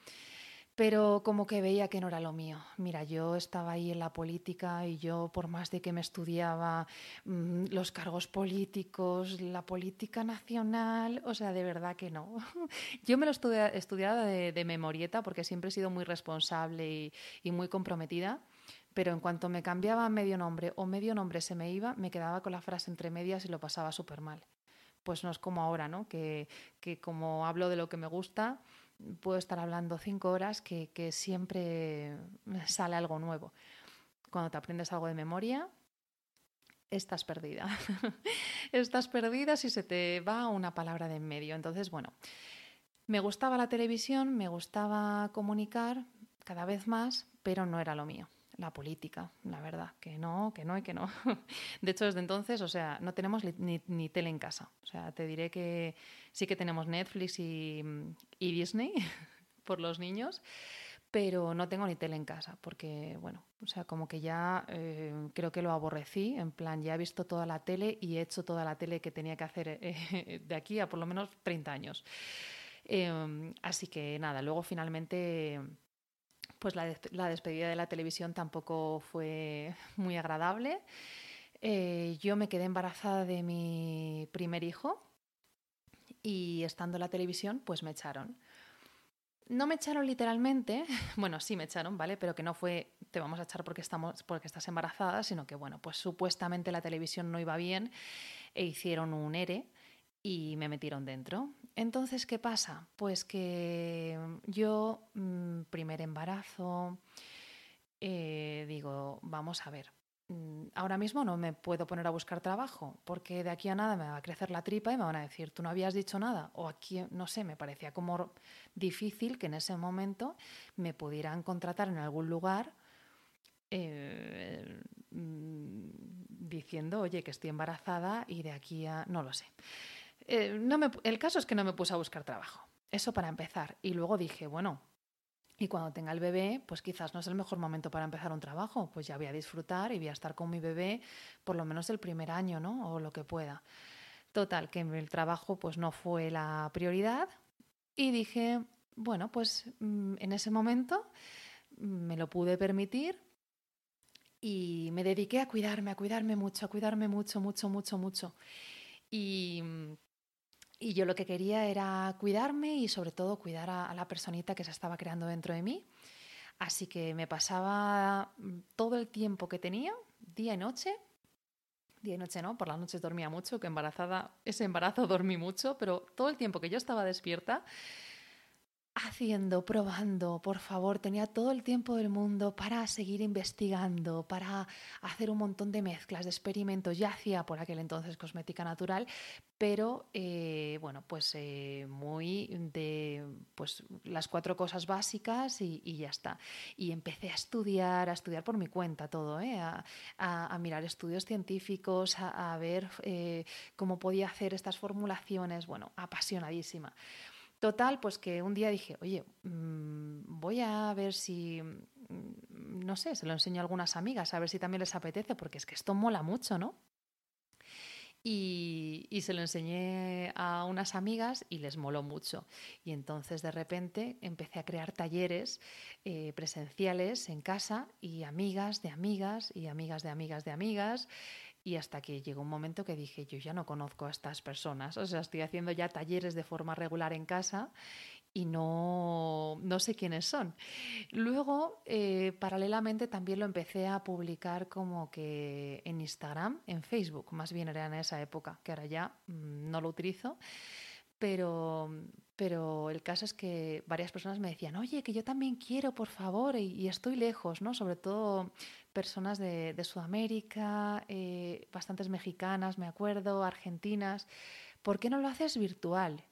[0.82, 2.58] pero como que veía que no era lo mío.
[2.78, 6.88] Mira, yo estaba ahí en la política y yo, por más de que me estudiaba
[7.24, 12.36] mm, los cargos políticos, la política nacional, o sea, de verdad que no.
[13.06, 17.13] Yo me lo he estudiado de, de, memorieta porque siempre he sido muy responsable y,
[17.44, 18.39] y muy comprometida
[18.96, 22.41] pero en cuanto me cambiaba medio nombre o medio nombre se me iba, me quedaba
[22.41, 24.44] con la frase entre medias y lo pasaba súper mal.
[25.04, 26.08] Pues no es como ahora, ¿no?
[26.08, 26.48] Que,
[26.80, 28.62] que, como hablo de lo que me gusta,
[29.22, 32.18] puedo estar hablando cinco horas que, siempre
[32.68, 33.54] sale algo nuevo.
[34.30, 35.68] Cuando te aprendes algo de memoria,
[36.90, 37.68] estás perdida.
[38.72, 41.56] estás perdida si se te va una palabra de en medio.
[41.56, 42.14] Entonces, bueno,
[43.08, 46.06] me gustaba la televisión, me gustaba comunicar
[46.46, 48.30] cada vez más, pero no era lo mío
[48.62, 51.10] la política, la verdad, que no, que no y que no.
[51.82, 54.69] De hecho, desde entonces, o sea, no tenemos ni, tele en casa.
[54.84, 55.95] O sea, te diré que
[56.32, 57.84] sí que tenemos Netflix y,
[58.39, 58.93] Disney
[59.65, 60.41] por los niños,
[61.10, 65.30] pero no tengo ni tele en casa, porque, bueno, o sea, como que ya eh,
[65.34, 68.45] creo que lo aborrecí, en plan, ya he visto toda la tele y he hecho
[68.45, 71.71] toda la tele que tenía que hacer eh, de aquí a por lo menos 30
[71.71, 72.06] años.
[72.86, 75.60] Em, así que nada, luego finalmente
[76.62, 80.80] pues la, despedida de la televisión tampoco fue muy agradable.
[81.60, 85.02] Eh, yo me quedé embarazada de mi primer hijo
[86.21, 88.38] y estando en la televisión, pues me echaron.
[89.47, 90.86] No me echaron literalmente,
[91.17, 92.15] bueno, sí me echaron, ¿vale?
[92.15, 95.56] Pero que no fue te vamos a echar porque, estamos, porque estás embarazada, sino que,
[95.56, 97.91] bueno, pues supuestamente la televisión no iba bien
[98.54, 99.65] e hicieron un ERE
[100.24, 101.50] y me metieron dentro.
[101.76, 102.88] Entonces, ¿qué pasa?
[102.96, 106.98] Pues que yo, mm, primer embarazo,
[108.00, 109.92] eh, digo, vamos a ver,
[110.28, 113.96] mm, ahora mismo no me puedo poner a buscar trabajo porque de aquí a nada
[113.96, 116.20] me va a crecer la tripa y me van a decir, tú no habías dicho
[116.20, 116.52] nada.
[116.54, 118.34] O aquí, no sé, me parecía como
[118.76, 120.36] difícil que en ese momento
[120.76, 122.74] me pudieran contratar en algún lugar.
[123.74, 124.82] Eh,
[125.12, 125.90] mm,
[126.52, 129.06] diciendo, oye, que estoy embarazada y de aquí a...
[129.08, 129.46] no lo sé.
[130.34, 132.65] Eh, no me, el caso es que no me puse a buscar trabajo.
[132.89, 133.76] Eso para empezar.
[133.82, 134.80] Y luego dije, bueno,
[135.58, 138.39] y cuando tenga el bebé, pues quizás no es el mejor momento para empezar un
[138.39, 138.89] trabajo.
[138.94, 141.02] Pues ya voy a disfrutar y voy a estar con mi bebé
[141.44, 142.94] por lo menos el primer año, ¿no?
[142.94, 143.62] O lo que pueda.
[144.32, 147.28] Total, que el trabajo pues no fue la prioridad.
[147.98, 148.62] Y dije,
[148.96, 151.12] bueno, pues mm, en ese momento
[151.78, 153.20] mm, me lo pude permitir
[154.39, 158.34] y me dediqué a cuidarme, a cuidarme mucho, a cuidarme mucho, mucho, mucho, mucho.
[159.12, 159.62] Y,
[160.82, 164.63] y yo lo que quería era cuidarme y sobre todo cuidar a, la personita que
[164.63, 165.86] se estaba creando dentro de mí.
[166.58, 170.96] Así que me pasaba mm, todo el tiempo que tenía, día y noche.
[172.02, 175.78] Día y noche no, por las noches dormía mucho, que embarazada, ese embarazo dormí mucho,
[175.78, 177.63] pero todo el tiempo que yo estaba despierta,
[178.94, 184.68] haciendo, probando, por favor, tenía todo el tiempo del mundo para seguir investigando, para
[185.02, 186.98] hacer un montón de mezclas, de experimentos.
[186.98, 189.08] Ya hacía por aquel entonces cosmética natural,
[189.58, 193.24] pero eh, bueno, pues eh, muy de
[193.56, 196.38] pues las cuatro cosas básicas y, ya está.
[196.76, 199.60] Y empecé a estudiar, a estudiar por mi cuenta todo, ¿eh?
[200.18, 202.90] a, mirar estudios científicos, a, ver
[203.76, 206.94] cómo podía hacer estas formulaciones, bueno, apasionadísima.
[207.62, 213.15] Total, pues que un día dije, oye, mm, voy a ver si, mm, no sé,
[213.15, 215.76] se lo enseño a algunas amigas, a ver si también les apetece, porque es que
[215.76, 216.74] esto mola mucho, ¿no?
[218.24, 222.47] Y, se lo enseñé a unas amigas y les moló mucho.
[222.84, 225.60] Y entonces de repente empecé a crear talleres
[226.06, 231.08] eh, presenciales en casa y amigas de amigas y amigas de amigas de amigas.
[231.63, 234.97] Y hasta que llegó un momento que dije, yo ya no conozco a estas personas,
[234.97, 237.71] o sea, estoy haciendo ya talleres de forma regular en casa
[238.34, 240.56] y no, no sé quiénes son.
[241.12, 247.52] Luego, eh, paralelamente, también lo empecé a publicar como que en Instagram, en Facebook, más
[247.52, 250.38] bien era en esa época, que ahora ya mm, no lo utilizo.
[251.19, 251.88] Pero,
[252.36, 256.08] pero el caso es que varias personas me decían, oye, que yo también quiero, por
[256.08, 257.76] favor, y, estoy lejos, ¿no?
[257.76, 258.54] Sobre todo
[258.92, 264.28] personas de, Sudamérica, eh, bastantes mexicanas, me acuerdo, argentinas.
[264.82, 266.24] ¿Por qué no lo haces virtual?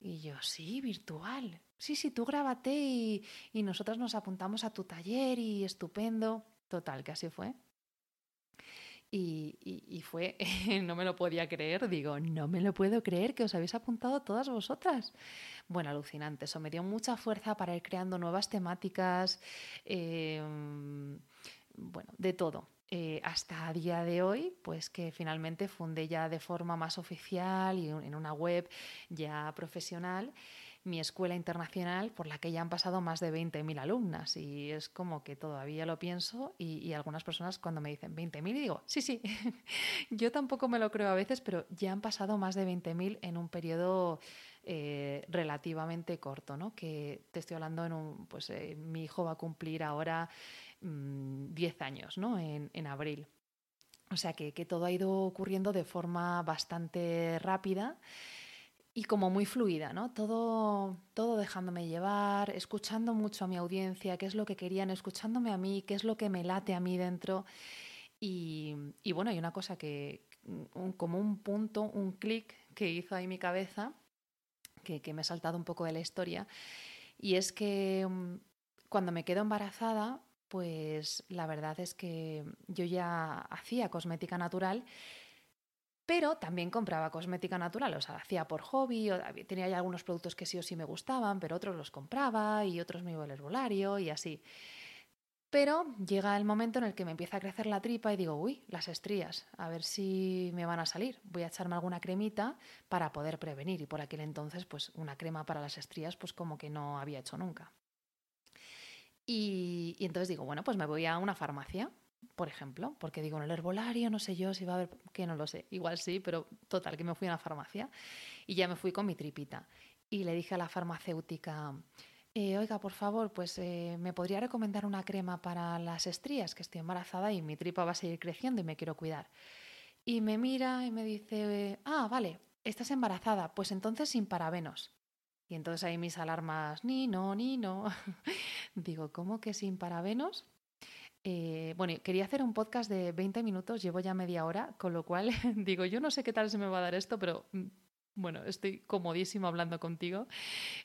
[0.00, 1.60] Y yo, sí, virtual.
[1.78, 6.44] Sí, sí, tú grábate y, y nosotras nos apuntamos a tu taller y estupendo.
[6.68, 7.54] Total, que así fue.
[9.14, 10.38] Y, fue,
[10.84, 14.22] no me lo podía creer, digo, no me lo puedo creer que os habéis apuntado
[14.22, 15.12] todas vosotras.
[15.68, 19.38] Bueno, alucinante, eso me dio mucha fuerza para ir creando nuevas temáticas,
[19.84, 21.18] em,
[21.76, 22.68] bueno, de todo.
[22.90, 27.78] Eh, hasta a día de hoy, pues que finalmente fundé ya de forma más oficial
[27.78, 28.68] y en una web
[29.08, 30.32] ya profesional
[30.84, 34.36] mi escuela internacional por la que ya han pasado más de 20.000 alumnas.
[34.36, 38.82] Y es como que todavía lo pienso y, algunas personas cuando me dicen 20.000 digo,
[38.86, 39.22] sí, sí,
[40.10, 43.36] yo tampoco me lo creo a veces, pero ya han pasado más de 20.000 en
[43.36, 44.20] un periodo
[44.64, 46.74] eh, relativamente corto, ¿no?
[46.74, 50.28] Que te estoy hablando en un, pues eh, mi hijo va a cumplir ahora
[50.80, 52.38] 10 mm, años, ¿no?
[52.38, 53.26] En, en abril.
[54.10, 57.98] O sea que, que todo ha ido ocurriendo de forma bastante rápida
[58.94, 60.10] y como muy fluida, ¿no?
[60.12, 65.50] Todo, todo dejándome llevar, escuchando mucho a mi audiencia, qué es lo que querían, escuchándome
[65.50, 67.46] a mí, qué es lo que me late a mí dentro.
[68.20, 68.76] Y,
[69.14, 70.26] bueno, hay una cosa que,
[70.96, 73.94] como un punto, un clic que hizo ahí mi cabeza,
[74.82, 76.46] que, me ha saltado un poco de la historia,
[77.18, 78.36] y es que mm,
[78.88, 84.84] cuando me quedo embarazada, pues la verdad es que yo ya hacía cosmética natural
[86.04, 89.08] pero también compraba cosmética natural, o sea, hacía por hobby,
[89.46, 92.80] tenía ya algunos productos que sí o sí me gustaban, pero otros los compraba y
[92.80, 94.42] otros me iba al herbolario y así.
[95.52, 98.36] Pero llega el momento en el que me empieza a crecer la tripa y digo,
[98.36, 101.20] uy, las estrías, a ver si me van a salir.
[101.24, 102.56] Voy a echarme alguna cremita
[102.88, 103.82] para poder prevenir.
[103.82, 107.18] Y por aquel entonces, pues una crema para las estrías, pues como que no había
[107.18, 107.70] hecho nunca.
[109.26, 111.90] Y, entonces digo, bueno, pues me voy a una farmacia
[112.34, 115.26] por ejemplo, porque digo, en el herbolario no sé yo si va a haber, que
[115.26, 117.90] no lo sé, igual sí, pero total, que me fui a la farmacia
[118.46, 119.68] y ya me fui con mi tripita.
[120.08, 121.74] Y le dije a la farmacéutica,
[122.34, 126.62] eh, oiga, por favor, pues eh, me podría recomendar una crema para las estrías, que
[126.62, 129.30] estoy embarazada y mi tripa va a seguir creciendo y me quiero cuidar.
[130.04, 134.92] Y me mira y me dice, ah, vale, estás embarazada, pues entonces sin parabenos.
[135.48, 137.84] Y entonces ahí mis alarmas, ni no, ni no.
[138.74, 140.46] Digo, ¿cómo que sin parabenos?
[141.24, 145.04] Eh, bueno, quería hacer un podcast de 20 minutos, llevo ya media hora, con lo
[145.04, 147.66] cual digo, yo no sé qué tal se me va a dar esto, pero mm,
[148.14, 150.26] bueno, estoy comodísimo hablando contigo.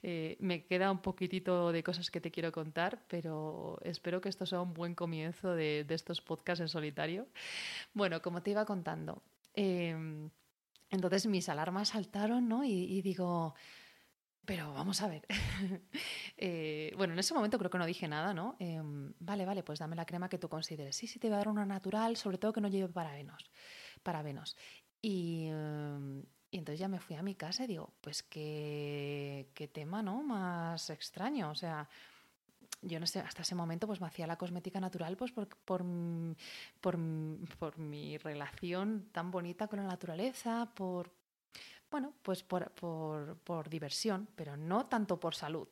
[0.04, 4.46] Eh, me queda un poquitito de cosas que te quiero contar, pero espero que esto
[4.46, 7.28] sea un buen comienzo de, estos podcasts en solitario.
[7.94, 10.30] Bueno, como te iba contando, em,
[10.90, 12.64] entonces mis alarmas saltaron, ¿no?
[12.64, 13.56] y digo,
[14.48, 15.28] pero vamos a ver.
[16.40, 18.56] Eh, bueno, en ese momento creo que no dije nada, ¿no?
[18.60, 20.96] Em, vale, vale, pues dame la crema que tú consideres.
[20.96, 23.50] Sí, sí, te voy a dar una natural, sobre todo que no lleve parabenos.
[24.04, 24.56] parabenos.
[25.02, 29.68] Y, em, Y entonces ya me fui a mi casa y digo, pues qué, qué
[29.68, 30.24] tema, ¿no?
[30.24, 31.50] Más extraño.
[31.52, 31.90] O sea,
[32.82, 35.84] yo no sé, hasta ese momento pues me hacía la cosmética natural pues por, por,
[36.80, 36.98] por,
[37.60, 41.12] por, mi relación tan bonita con la naturaleza, por,
[41.90, 45.68] bueno, pues por, por, por diversión, pero no tanto por salud.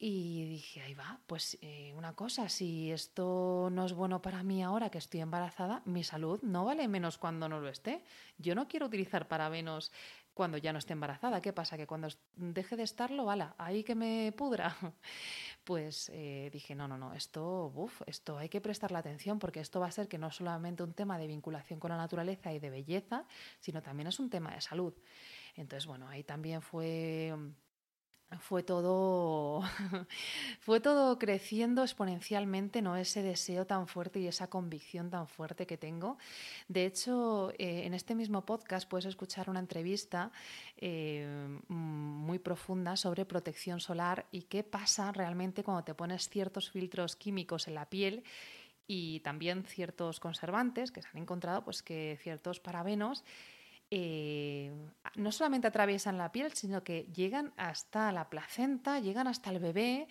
[0.00, 4.62] Y dije, ahí va, pues eh, una cosa, si esto no es bueno para mí
[4.62, 8.04] ahora que estoy embarazada, mi salud no vale menos cuando no lo esté.
[8.38, 9.90] Yo no quiero utilizar parabenos
[10.34, 11.40] cuando ya no esté embarazada.
[11.40, 11.76] ¿Qué pasa?
[11.76, 12.06] Que cuando
[12.36, 14.76] deje de estarlo, vale, ahí que me pudra.
[15.64, 19.80] Pues eh, dije, no, no, no, esto, uf, esto hay que prestarle atención porque esto
[19.80, 22.70] va a ser que no solamente un tema de vinculación con la naturaleza y de
[22.70, 23.26] belleza,
[23.60, 24.94] sino también es un tema de salud.
[25.56, 27.34] Entonces, bueno, ahí también fue
[28.40, 29.62] fue todo,
[30.60, 32.96] fue todo creciendo exponencialmente, ¿no?
[32.96, 36.18] Ese deseo tan fuerte y esa convicción tan fuerte que tengo.
[36.68, 40.30] De hecho, eh, en este mismo podcast puedes escuchar una entrevista
[40.76, 47.16] eh, muy profunda sobre protección solar y qué pasa realmente cuando te pones ciertos filtros
[47.16, 48.24] químicos en la piel
[48.86, 53.24] y también ciertos conservantes que se han encontrado, pues que ciertos parabenos
[53.90, 54.72] eh,
[55.16, 60.08] no solamente atraviesan la piel, sino que llegan hasta la placenta, llegan hasta el bebé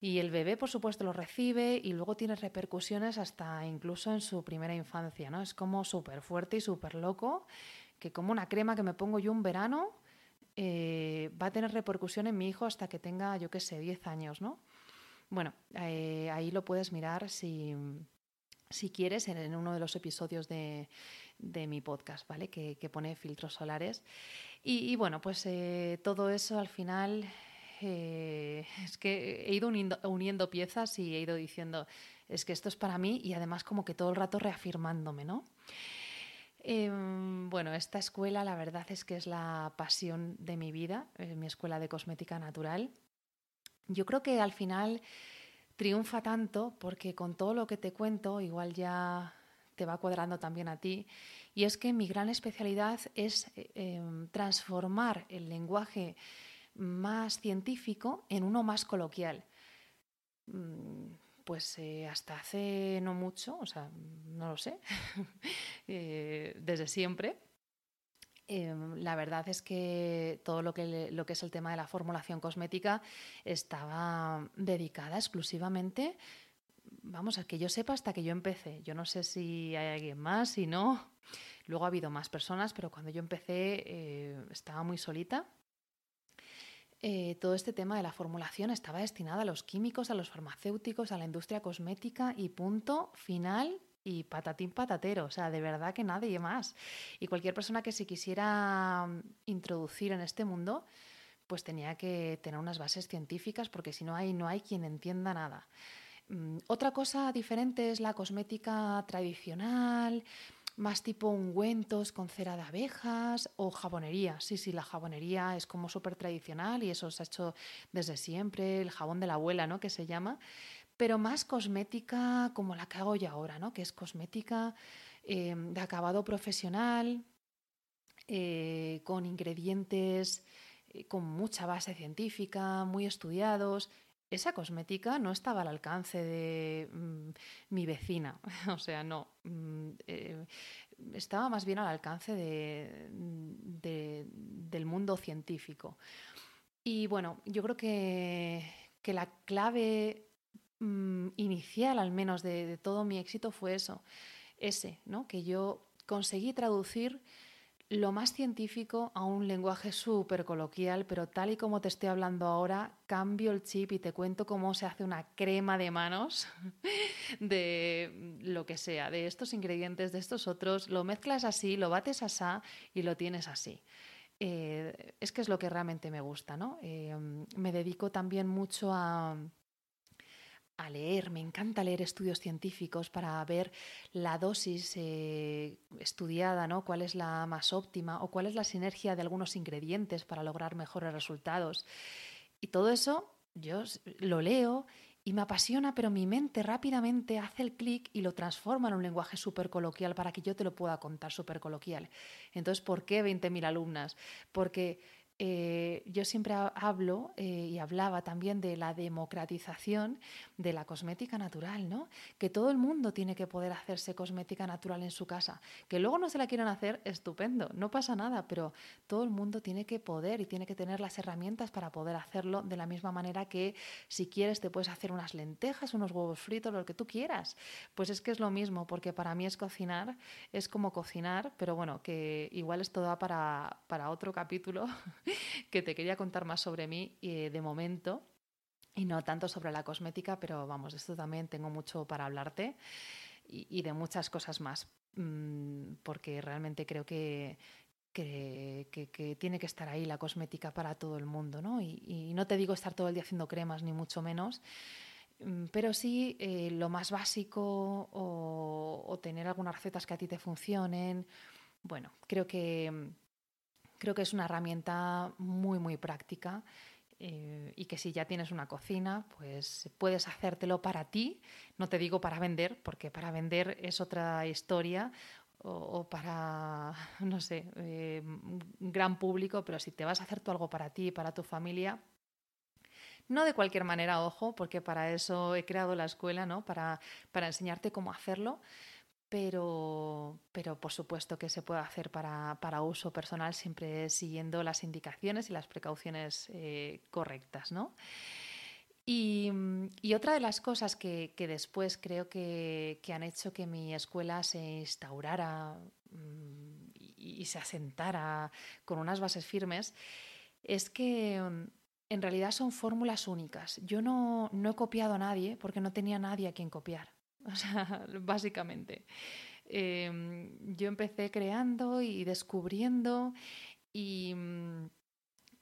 [0.00, 4.44] y el bebé, por supuesto, lo recibe y luego tiene repercusiones hasta incluso en su
[4.44, 5.42] primera infancia, ¿no?
[5.42, 7.46] Es como súper fuerte y súper loco,
[7.98, 9.90] que como una crema que me pongo yo un verano
[10.54, 14.06] eh, va a tener repercusión en mi hijo hasta que tenga, yo qué sé, 10
[14.06, 14.60] años, ¿no?
[15.30, 17.74] Bueno, eh, ahí lo puedes mirar si,
[18.70, 20.88] si quieres en uno de los episodios de,
[21.38, 22.48] de mi podcast, ¿vale?
[22.48, 24.02] Que, pone filtros solares.
[24.62, 27.24] Y, bueno, pues eh, todo eso al final
[27.80, 31.86] eh, es que he ido uniendo, piezas y he ido diciendo,
[32.28, 35.44] es que esto es para mí y además como que todo el rato reafirmándome, ¿no?
[36.60, 41.46] Em, bueno, esta escuela la verdad es que es la pasión de mi vida, mi
[41.46, 42.90] escuela de cosmética natural.
[43.86, 45.00] Yo creo que al final
[45.78, 49.32] triunfa tanto porque con todo lo que te cuento, igual ya
[49.76, 51.06] te va cuadrando también a ti.
[51.54, 56.16] Y es que mi gran especialidad es eh, em, transformar el lenguaje
[56.74, 59.44] más científico en uno más coloquial.
[60.46, 61.14] Mm,
[61.44, 63.88] pues eh, hasta hace no mucho, o sea,
[64.26, 64.78] no lo sé,
[65.88, 67.36] eh, desde siempre,
[68.48, 71.86] em, la verdad es que todo lo que, lo que es el tema de la
[71.86, 73.02] formulación cosmética
[73.44, 76.16] estaba dedicada exclusivamente
[77.02, 78.82] vamos, a que yo sepa hasta que yo empecé.
[78.82, 81.08] Yo no sé si hay alguien más, si no.
[81.66, 85.46] Luego ha habido más personas, pero cuando yo empecé eh, estaba muy solita.
[87.00, 91.12] Eh, todo este tema de la formulación estaba destinado a los químicos, a los farmacéuticos,
[91.12, 96.04] a la industria cosmética y punto final y patatín patatero, o sea, de verdad que
[96.04, 96.74] nadie más.
[97.20, 100.84] Y cualquier persona que se quisiera mm, introducir en este mundo,
[101.46, 105.34] pues tenía que tener unas bases científicas porque si no hay, no hay quien entienda
[105.34, 105.66] nada.
[106.28, 110.22] Mm, otra cosa diferente es la cosmética tradicional,
[110.76, 114.38] más tipo ungüentos con cera de abejas o jabonería.
[114.40, 117.54] Sí, sí, la jabonería es como súper tradicional y eso se ha hecho
[117.92, 119.80] desde siempre, el jabón de la abuela, ¿no?
[119.80, 120.38] Que se llama.
[120.98, 123.72] Pero más cosmética como la que hago yo ahora, ¿no?
[123.72, 124.74] Que es cosmética
[125.24, 127.24] em, de acabado profesional,
[128.26, 130.44] eh, con ingredientes
[130.90, 133.88] eh, con mucha base científica, muy estudiados,
[134.30, 137.30] esa cosmética no estaba al alcance de mm,
[137.70, 140.44] mi vecina, o sea, no, mm, eh,
[141.14, 143.08] estaba más bien al alcance del
[144.86, 145.96] mundo científico.
[146.84, 148.64] Y bueno, yo creo que,
[149.04, 150.27] la clave
[150.80, 154.02] mm, inicial, al menos, de, todo mi éxito fue eso,
[154.58, 155.26] ese, ¿no?
[155.26, 157.20] que yo conseguí traducir
[157.90, 162.46] lo más científico a un lenguaje súper coloquial, pero tal y como te estoy hablando
[162.46, 166.46] ahora, cambio el chip y te cuento cómo se hace una crema de manos
[167.40, 172.22] de lo que sea, de estos ingredientes, de estos otros, lo mezclas así, lo bates
[172.22, 172.44] así
[172.92, 173.82] y lo tienes así.
[174.40, 176.78] Eh, es que es lo que realmente me gusta, ¿no?
[176.82, 177.16] Eh,
[177.56, 179.36] me dedico también mucho a
[180.78, 183.72] a leer, me encanta leer estudios científicos para ver
[184.12, 186.84] la dosis eh, estudiada, ¿no?
[186.84, 190.76] cuál es la más óptima o cuál es la sinergia de algunos ingredientes para lograr
[190.76, 191.84] mejores resultados.
[192.60, 193.82] Y todo eso yo
[194.20, 194.86] lo leo
[195.24, 199.02] y me apasiona, pero mi mente rápidamente hace el clic y lo transforma en un
[199.02, 202.08] lenguaje súper coloquial para que yo te lo pueda contar súper coloquial.
[202.52, 204.16] Entonces, ¿por qué 20.000 alumnas?
[204.52, 205.00] Porque
[205.40, 210.18] eh, yo siempre hablo eh, y hablaba también de la democratización
[210.56, 212.08] de la cosmética natural, ¿no?
[212.38, 215.60] Que todo el mundo tiene que poder hacerse cosmética natural en su casa.
[215.86, 218.72] Que luego no se la quieran hacer, estupendo, no pasa nada, pero
[219.06, 222.62] todo el mundo tiene que poder y tiene que tener las herramientas para poder hacerlo
[222.62, 223.76] de la misma manera que
[224.08, 227.56] si quieres te puedes hacer unas lentejas, unos huevos fritos, lo que tú quieras.
[227.94, 230.16] Pues es que es lo mismo, porque para mí es cocinar,
[230.52, 234.86] es como cocinar, pero bueno, que igual esto da para, para otro capítulo
[235.70, 238.22] que te quería contar más sobre mí eh, de momento
[238.94, 242.74] y no tanto sobre la cosmética, pero vamos, de esto también tengo mucho para hablarte
[243.46, 247.56] y, de muchas cosas más, mm, porque realmente creo que,
[248.12, 251.80] que, tiene que estar ahí la cosmética para todo el mundo, ¿no?
[251.80, 254.60] Y, no te digo estar todo el día haciendo cremas, ni mucho menos,
[255.38, 257.62] mm, pero sí eh, lo más básico
[258.12, 261.26] o, o, tener algunas recetas que a ti te funcionen.
[261.82, 263.12] Bueno, creo que
[263.98, 266.62] Creo que es una herramienta muy, muy práctica
[267.20, 271.40] eh, y que si ya tienes una cocina, pues puedes hacértelo para ti.
[271.76, 275.12] No te digo para vender, porque para vender es otra historia
[275.58, 280.50] o, para, no sé, eh, un gran público, pero si te vas a hacer tú
[280.52, 281.98] algo para ti para tu familia,
[283.26, 286.64] no de cualquier manera, ojo, porque para eso he creado la escuela, ¿no?
[286.64, 286.98] Para,
[287.30, 288.60] para enseñarte cómo hacerlo
[289.28, 294.84] pero, pero por supuesto que se puede hacer para, para uso personal siempre siguiendo las
[294.84, 297.94] indicaciones y las precauciones eh, correctas, ¿no?
[299.10, 299.50] Y,
[300.14, 304.42] otra de las cosas que, que después creo que, que, han hecho que mi escuela
[304.42, 305.78] se instaurara
[306.10, 308.52] mm, y, y, se asentara
[308.84, 309.94] con unas bases firmes
[310.62, 311.70] es que mm,
[312.10, 313.80] en realidad son fórmulas únicas.
[313.82, 317.17] Yo no, no he copiado a nadie porque no tenía nadie a quien copiar.
[317.52, 319.04] O sea, básicamente.
[319.64, 323.34] Em, yo empecé creando y descubriendo
[323.92, 324.34] y,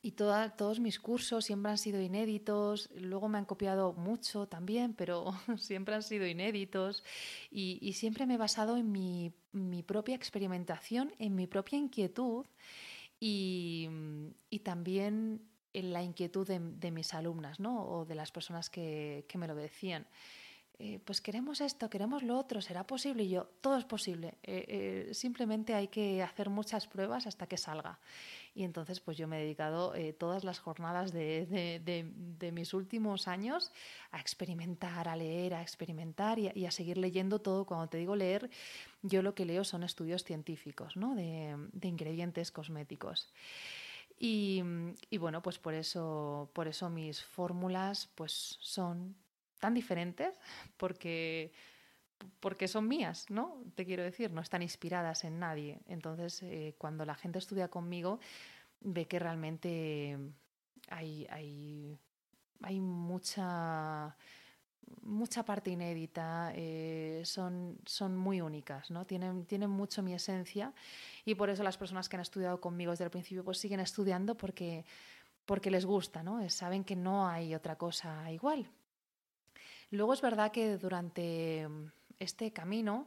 [0.01, 2.89] y todos mis cursos siempre han sido inéditos.
[2.95, 7.03] Luego me han copiado mucho también, pero siempre han sido inéditos.
[7.51, 12.47] Y, siempre me he basado en mi, mi, propia experimentación, en mi propia inquietud
[13.18, 13.89] y,
[14.49, 17.85] y también en la inquietud de, de, mis alumnas ¿no?
[17.87, 20.07] o de las personas que, que me lo decían.
[20.79, 23.22] Eh, pues queremos esto, queremos lo otro, ¿será posible?
[23.22, 24.35] Y yo, todo es posible.
[24.43, 27.99] Eh, eh, simplemente hay que hacer muchas pruebas hasta que salga.
[28.55, 33.70] Y entonces, pues yo me he dedicado todas las jornadas de, mis últimos años
[34.11, 37.66] a experimentar, a leer, a experimentar y a, seguir leyendo todo.
[37.66, 38.49] Cuando te digo leer,
[39.03, 41.14] yo lo que leo son estudios científicos, ¿no?
[41.14, 43.31] De, ingredientes cosméticos.
[44.18, 44.62] Y,
[45.11, 49.14] y, bueno, pues por eso, por eso mis fórmulas pues son
[49.59, 50.39] tan diferentes
[50.77, 51.53] porque,
[52.41, 53.63] porque son mías, ¿no?
[53.75, 55.81] Te quiero decir, no están inspiradas en nadie.
[55.87, 58.21] Entonces, eh, cuando la gente estudia conmigo,
[58.81, 60.19] ve que realmente
[60.89, 61.99] hay, hay,
[62.63, 64.17] hay mucha
[65.03, 69.05] mucha parte inédita, eh, son, son muy únicas, ¿no?
[69.05, 70.73] Tienen, tienen mucho mi esencia
[71.25, 74.37] y por eso las personas que han estudiado conmigo desde el principio pues siguen estudiando
[74.37, 74.85] porque,
[75.45, 76.49] porque les gusta, ¿no?
[76.51, 78.69] Saben que no hay otra cosa igual.
[79.91, 83.07] Luego es verdad que durante mm, este camino,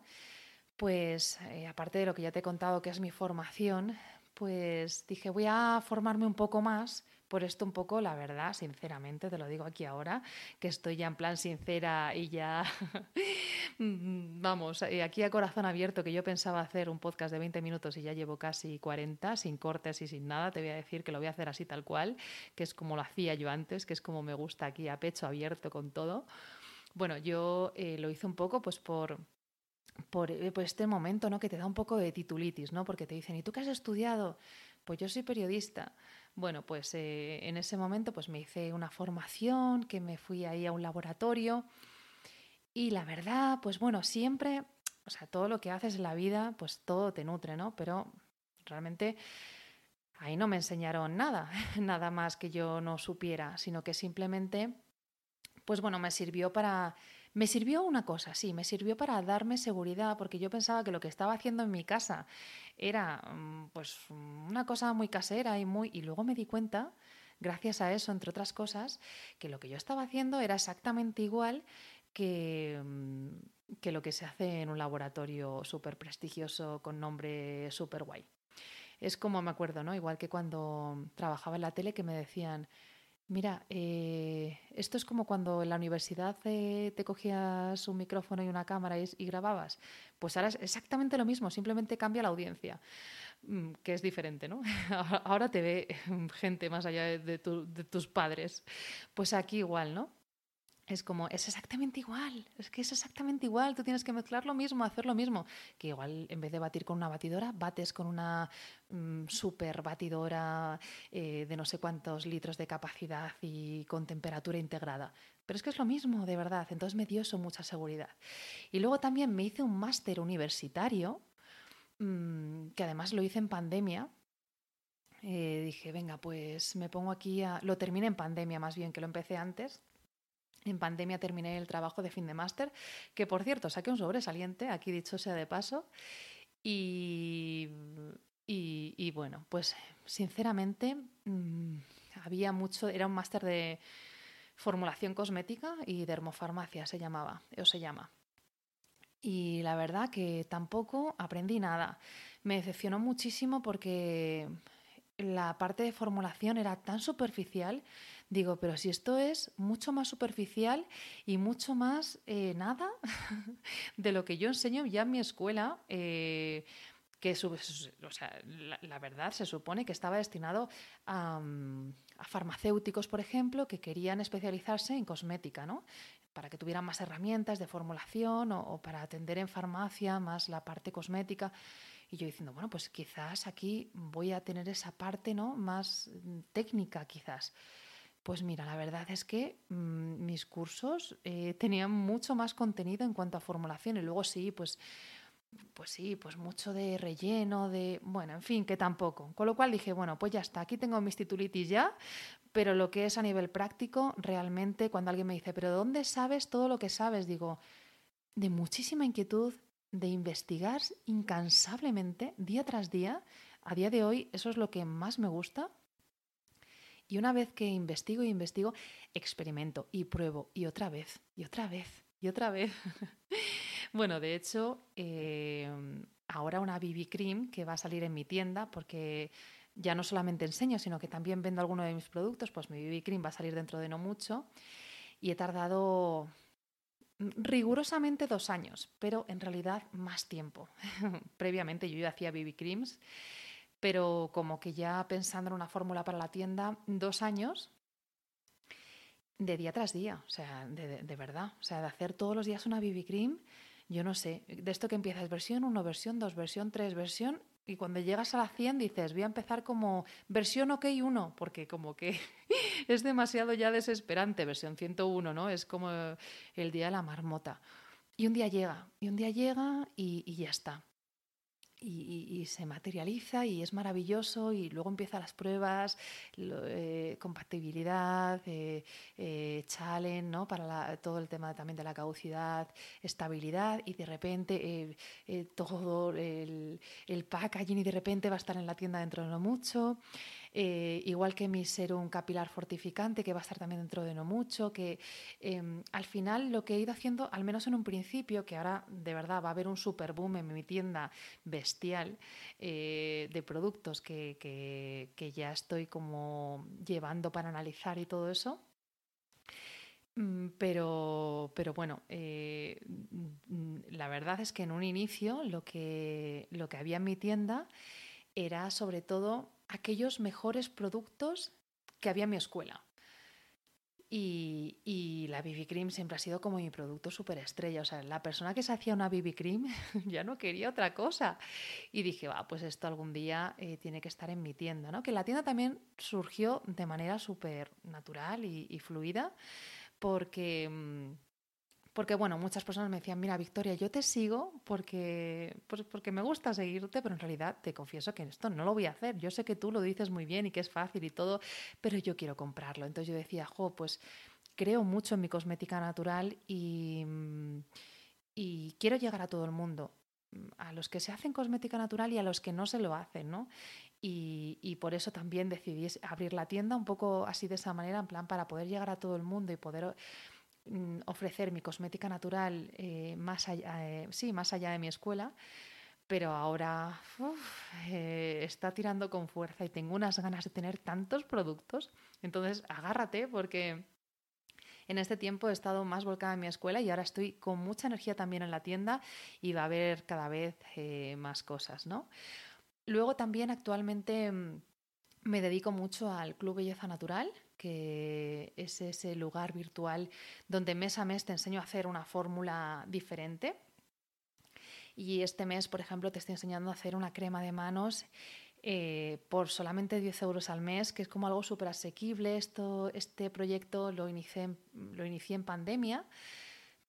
[0.78, 3.98] pues eh, aparte de lo que ya te he contado que es mi formación,
[4.34, 7.04] pues dije voy a formarme un poco más.
[7.28, 10.24] Por esto un poco, la verdad, sinceramente, te lo digo aquí ahora,
[10.58, 12.64] que estoy ya en plan sincera y ya,
[13.78, 17.62] mm, vamos, eh, aquí a corazón abierto, que yo pensaba hacer un podcast de 20
[17.62, 21.04] minutos y ya llevo casi 40, sin cortes y sin nada, te voy a decir
[21.04, 22.18] que lo voy a hacer así tal cual,
[22.56, 25.28] que es como lo hacía yo antes, que es como me gusta aquí a pecho
[25.28, 26.26] abierto con todo.
[26.94, 29.20] Bueno, yo eh, lo hice un poco pues por,
[30.10, 31.40] por, eh, este momento, ¿no?
[31.40, 32.84] Que te da un poco de titulitis, ¿no?
[32.84, 34.38] Porque te dicen, ¿y tú qué has estudiado?
[34.86, 35.94] Pues yo soy periodista.
[36.36, 40.66] Bueno, pues eh, en ese momento pues me hice una formación, que me fui ahí
[40.66, 41.66] a un laboratorio
[42.74, 44.64] y la verdad, pues bueno, siempre,
[45.06, 47.76] o sea, todo lo que haces en la vida, pues todo te nutre, ¿no?
[47.76, 48.12] Pero
[48.66, 49.18] realmente
[50.20, 54.74] ahí no me enseñaron nada, nada más que yo no supiera, sino que simplemente
[55.70, 56.96] pues bueno, me sirvió para...
[57.36, 61.00] Me sirvió una cosa, sí, me sirvió para darme seguridad, porque yo pensaba que lo
[61.00, 62.26] que estaba haciendo en mi casa
[62.76, 65.92] era mm, pues una cosa muy casera y muy...
[65.94, 66.92] Y luego me di cuenta,
[67.40, 69.00] gracias a eso, entre otras cosas,
[69.38, 71.62] que lo que yo estaba haciendo era exactamente igual
[72.14, 73.28] que, mm,
[73.80, 78.26] que lo que se hace en un laboratorio súper prestigioso con nombre súper guay.
[79.00, 79.94] Es como me acuerdo, ¿no?
[79.94, 82.68] Igual que cuando trabajaba en la tele que me decían,
[83.30, 88.48] Mira, eh, esto es como cuando en la universidad eh, te cogías un micrófono y
[88.48, 89.80] una cámara y, grababas.
[90.18, 92.80] Pues ahora es exactamente lo mismo, simplemente cambia la audiencia.
[93.44, 94.62] mm, que es diferente, ¿no?
[95.26, 95.88] Ahora te ve
[96.36, 98.64] gente más allá de, de tus padres.
[99.14, 100.10] Pues aquí igual, ¿no?
[100.94, 104.54] Es como, es exactamente igual, es que es exactamente igual, tú tienes que mezclar lo
[104.54, 105.46] mismo, hacer lo mismo,
[105.78, 108.50] que igual en vez de batir con una batidora, bates con una
[108.90, 110.80] mm, super batidora
[111.12, 115.14] eh, de no sé cuántos litros de capacidad y con temperatura integrada.
[115.46, 118.10] Pero es que es lo mismo, de verdad, entonces me dio eso mucha seguridad.
[118.72, 121.22] Y luego también me hice un máster universitario,
[122.00, 124.10] mm, que además lo hice en pandemia,
[125.22, 127.44] eh, dije, venga, pues me pongo aquí.
[127.62, 129.82] Lo terminé en pandemia más bien, que lo empecé antes.
[130.66, 132.72] En pandemia terminé el trabajo de fin de máster,
[133.14, 135.86] que por cierto saqué un sobresaliente, aquí dicho sea de paso.
[136.64, 137.70] Y,
[138.46, 141.78] y, bueno, pues sinceramente mm,
[142.26, 143.80] había mucho, era un máster de
[144.56, 148.12] formulación cosmética y dermofarmacia se llamaba, o se llama.
[149.22, 151.98] Y la verdad que tampoco aprendí nada.
[152.44, 154.48] Me decepcionó muchísimo porque
[155.18, 157.84] la parte de formulación era tan superficial
[158.30, 160.86] Digo, pero si esto es mucho más superficial
[161.26, 162.88] y mucho más eh, nada
[163.98, 166.64] de lo que yo enseño ya en mi escuela, eh,
[167.20, 167.36] que
[168.82, 170.70] la, verdad se supone que estaba destinado
[171.08, 171.42] a,
[172.22, 175.84] farmacéuticos, por ejemplo, que querían especializarse en cosmética, ¿no?
[176.32, 180.64] para que tuvieran más herramientas de formulación o, o para atender en farmacia más la
[180.64, 181.52] parte cosmética.
[182.12, 185.56] Y yo diciendo, bueno, pues quizás aquí voy a tener esa parte ¿no?
[185.56, 186.10] más
[186.54, 187.54] técnica, quizás.
[188.30, 193.12] Pues mira, la verdad es que mm, mis cursos eh, tenían mucho más contenido en
[193.12, 194.78] cuanto a formulación y luego sí, pues,
[195.74, 199.34] pues sí, pues mucho de relleno, de, bueno, en fin, que tampoco.
[199.34, 201.98] Con lo cual dije, bueno, pues ya está, aquí tengo mis titulitis ya,
[202.52, 206.52] pero lo que es a nivel práctico, realmente cuando alguien me dice, pero ¿dónde sabes
[206.52, 207.26] todo lo que sabes?
[207.26, 207.58] Digo,
[208.36, 209.56] de muchísima inquietud,
[209.92, 213.24] de investigar incansablemente, día tras día.
[213.64, 215.72] A día de hoy eso es lo que más me gusta
[217.10, 218.74] y una vez que investigo y investigo,
[219.14, 222.72] experimento y pruebo y otra vez, y otra vez, y otra vez.
[223.94, 228.70] bueno, de hecho, em, ahora una BB Cream que va a salir en mi tienda
[228.70, 229.32] porque
[229.74, 233.04] ya no solamente enseño, sino que también vendo alguno de mis productos, pues mi BB
[233.04, 234.46] Cream va a salir dentro de no mucho.
[235.20, 236.30] Y he tardado
[237.18, 240.70] rigurosamente dos años, pero en realidad más tiempo.
[241.38, 243.00] Previamente yo ya hacía BB Creams
[243.80, 247.70] pero como que ya pensando en una fórmula para la tienda, dos años
[249.38, 252.66] de día tras día, o sea, de, verdad, o sea, de hacer todos los días
[252.66, 253.40] una BB Cream,
[253.88, 257.78] yo no sé, de esto que empiezas versión 1, versión 2, versión 3, versión, y
[257.78, 261.96] cuando llegas a la 100 dices, voy a empezar como versión OK 1, porque como
[261.96, 262.20] que
[262.88, 265.50] es demasiado ya desesperante, versión 101, ¿no?
[265.50, 265.90] Es como
[266.56, 267.62] el día de la marmota.
[268.18, 270.84] Y un día llega, y un día llega y ya está
[271.82, 275.98] y, se materializa y es maravilloso y luego empiezan las pruebas,
[276.38, 278.84] eh, compatibilidad, eh,
[279.18, 280.48] eh, challenge, ¿no?
[280.48, 282.68] para todo el tema también de la caducidad,
[283.02, 284.98] estabilidad y de repente
[285.56, 289.30] todo el, el packaging y de repente va a estar en la tienda dentro de
[289.30, 289.98] no mucho.
[290.52, 294.26] Eh, igual que mi serum capilar fortificante, que va a estar también dentro de no
[294.26, 294.98] mucho, que
[295.40, 298.84] em, al final lo que he ido haciendo, al menos en un principio, que ahora
[298.88, 301.12] de verdad va a haber un super boom en mi tienda
[301.44, 302.18] bestial
[302.60, 308.60] eh, de productos que, que, ya estoy como llevando para analizar y todo eso.
[310.16, 316.48] Mm, pero, pero bueno, eh, mm, la verdad es que en un inicio lo que,
[316.50, 317.68] lo que había en mi tienda
[318.36, 321.54] era sobre todo aquellos mejores productos
[322.00, 322.84] que había en mi escuela.
[324.12, 327.82] Y, la BB Cream siempre ha sido como mi producto superestrella.
[327.82, 329.68] O sea, la persona que se hacía una BB Cream
[330.06, 331.38] ya no quería otra cosa.
[331.92, 335.04] Y dije, va, pues esto algún día eh, tiene que estar en mi tienda, ¿no?
[335.04, 339.36] Que la tienda también surgió de manera súper natural y, y, fluida,
[340.00, 341.12] porque mm,
[342.00, 346.22] porque, bueno, muchas personas me decían, mira, Victoria, yo te sigo porque, pues, porque me
[346.22, 349.18] gusta seguirte, pero en realidad te confieso que esto no lo voy a hacer.
[349.18, 351.42] Yo sé que tú lo dices muy bien y que es fácil y todo,
[351.82, 352.86] pero yo quiero comprarlo.
[352.86, 354.00] Entonces yo decía, jo, pues
[354.56, 357.06] creo mucho en mi cosmética natural y,
[358.34, 359.92] y quiero llegar a todo el mundo
[360.58, 363.30] a los que se hacen cosmética natural y a los que no se lo hacen,
[363.30, 363.50] ¿no?
[364.02, 368.00] Y, y, por eso también decidí abrir la tienda un poco así de esa manera,
[368.00, 370.39] en plan para poder llegar a todo el mundo y poder Mm,
[371.06, 375.34] ofrecer mi cosmética natural eh, más, allá, eh, sí, más allá de mi escuela,
[376.08, 377.00] pero ahora
[377.88, 381.90] eh, está tirando con fuerza y tengo unas ganas de tener tantos productos.
[382.22, 383.84] Entonces, agárrate porque
[384.88, 387.88] en este tiempo he estado más volcada en mi escuela y ahora estoy con mucha
[387.88, 389.02] energía también en la tienda
[389.42, 390.56] y va a haber cada vez
[391.18, 392.08] más cosas, ¿no?
[392.86, 394.62] Luego también actualmente mm,
[395.24, 400.10] me dedico mucho al Club Belleza Natural, que es ese lugar virtual
[400.48, 403.58] donde mes a mes te enseño a hacer una fórmula diferente.
[404.96, 408.06] Y este mes, por ejemplo, te estoy enseñando a hacer una crema de manos
[408.64, 412.38] eh, por solamente 10 euros al mes, que es como algo súper asequible.
[412.38, 416.06] Esto, este proyecto lo inicié, lo inicié en pandemia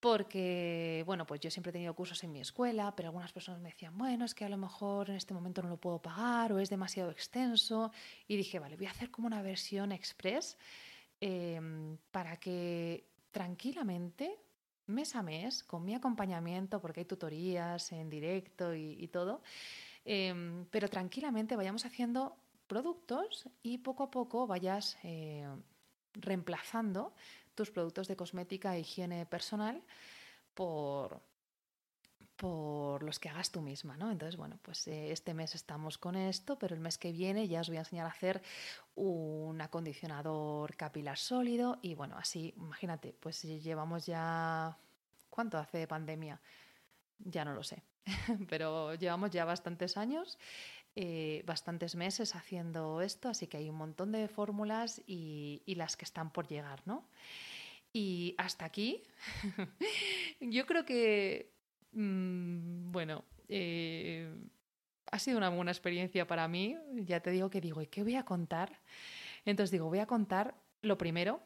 [0.01, 3.69] porque, bueno, pues yo siempre he tenido cursos en mi escuela, pero algunas personas me
[3.69, 6.59] decían, bueno, es que a lo mejor en este momento no lo puedo pagar o
[6.59, 7.91] es demasiado extenso.
[8.27, 10.57] Y dije, vale, voy a hacer como una versión express
[11.21, 14.39] em, para que tranquilamente,
[14.87, 19.43] mes a mes, con mi acompañamiento, porque hay tutorías en directo y, todo,
[20.03, 22.35] em, pero tranquilamente vayamos haciendo
[22.65, 25.47] productos y poco a poco vayas eh,
[26.13, 27.13] reemplazando
[27.61, 29.83] tus productos de cosmética e higiene personal
[30.55, 31.21] por,
[32.35, 34.09] por los que hagas tú misma, ¿no?
[34.09, 37.61] Entonces, bueno, pues eh, este mes estamos con esto, pero el mes que viene ya
[37.61, 38.41] os voy a enseñar a hacer
[38.95, 44.75] un acondicionador capilar sólido y bueno, así, imagínate, pues llevamos ya...
[45.29, 46.41] ¿Cuánto hace de pandemia?
[47.19, 47.83] Ya no lo sé,
[48.49, 50.39] pero llevamos ya bastantes años
[50.93, 56.03] eh, bastantes meses haciendo esto, así que hay un montón de fórmulas y, las que
[56.03, 57.05] están por llegar, ¿no?
[57.93, 59.03] Y hasta aquí,
[60.39, 61.51] yo creo que,
[61.91, 64.33] mm, bueno, eh,
[65.11, 66.77] ha sido una buena experiencia para mí.
[67.05, 68.79] Ya te digo que digo, ¿y qué voy a contar?
[69.45, 71.41] Entonces digo, voy a contar lo primero,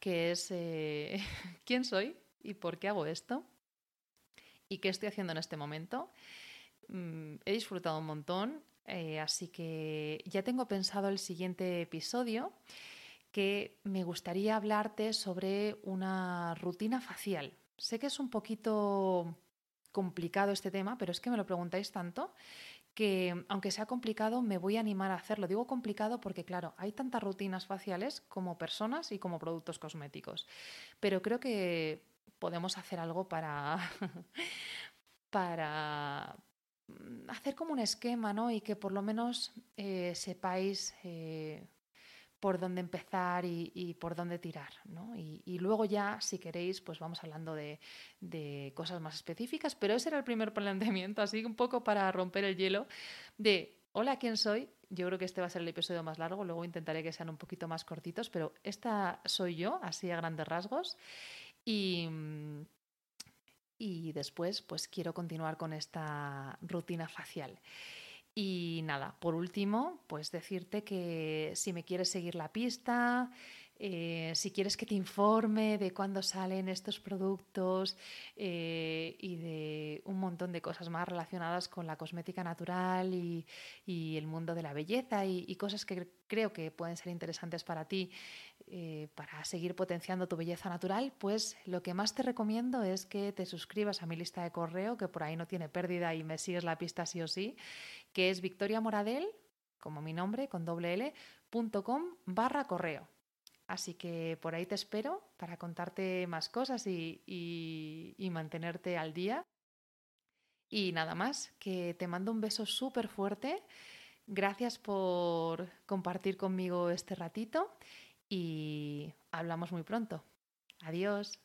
[0.00, 1.20] que es eh,
[1.64, 3.44] quién soy y por qué hago esto
[4.68, 6.10] y qué estoy haciendo en este momento.
[6.88, 12.52] Mm, he disfrutado un montón, eh, así que ya tengo pensado el siguiente episodio
[13.34, 17.52] que me gustaría hablarte sobre una rutina facial.
[17.76, 19.36] Sé que es un poquito
[19.90, 22.32] complicado este tema, pero es que me lo preguntáis tanto
[22.94, 25.48] que aunque sea complicado me voy a animar a hacerlo.
[25.48, 30.46] Digo complicado porque claro, hay tantas rutinas faciales como personas y como productos cosméticos,
[31.00, 32.04] pero creo que
[32.38, 33.78] podemos hacer algo para
[35.30, 36.36] para
[36.88, 38.50] Mm, hacer como un esquema, ¿no?
[38.50, 41.66] Y que por lo menos eh, sepáis eh,
[42.44, 45.16] por dónde empezar y, por dónde tirar, ¿no?
[45.16, 47.80] Y, luego ya, si queréis, pues vamos hablando de,
[48.74, 52.54] cosas más específicas, pero ese era el primer planteamiento, así un poco para romper el
[52.54, 52.86] hielo
[53.38, 54.68] de, hola, ¿quién soy?
[54.90, 57.30] Yo creo que este va a ser el episodio más largo, luego intentaré que sean
[57.30, 60.98] un poquito más cortitos, pero esta soy yo, así a grandes rasgos.
[61.64, 62.10] Y,
[63.78, 67.58] y después pues quiero continuar con esta rutina facial.
[68.36, 73.30] Y nada, por último, pues decirte que si me quieres seguir la pista,
[73.76, 77.96] eh, si quieres que te informe de cuándo salen estos productos
[78.36, 83.44] eh, y de un montón de cosas más relacionadas con la cosmética natural y,
[83.86, 88.10] el mundo de la belleza y, cosas que creo que pueden ser interesantes para ti
[88.66, 93.32] eh, para seguir potenciando tu belleza natural, pues lo que más te recomiendo es que
[93.32, 96.38] te suscribas a mi lista de correo, que por ahí no tiene pérdida y me
[96.38, 97.56] sigues la pista sí o sí,
[98.12, 99.28] que es victoriamoradel,
[99.80, 101.14] como mi nombre, con doble L,
[102.26, 103.13] barra correo.
[103.66, 109.44] Así que por ahí te espero para contarte más cosas y, mantenerte al día.
[110.68, 113.62] Y nada más, que te mando un beso súper fuerte.
[114.26, 117.70] Gracias por compartir conmigo este ratito
[118.28, 120.24] y hablamos muy pronto.
[120.82, 121.43] Adiós.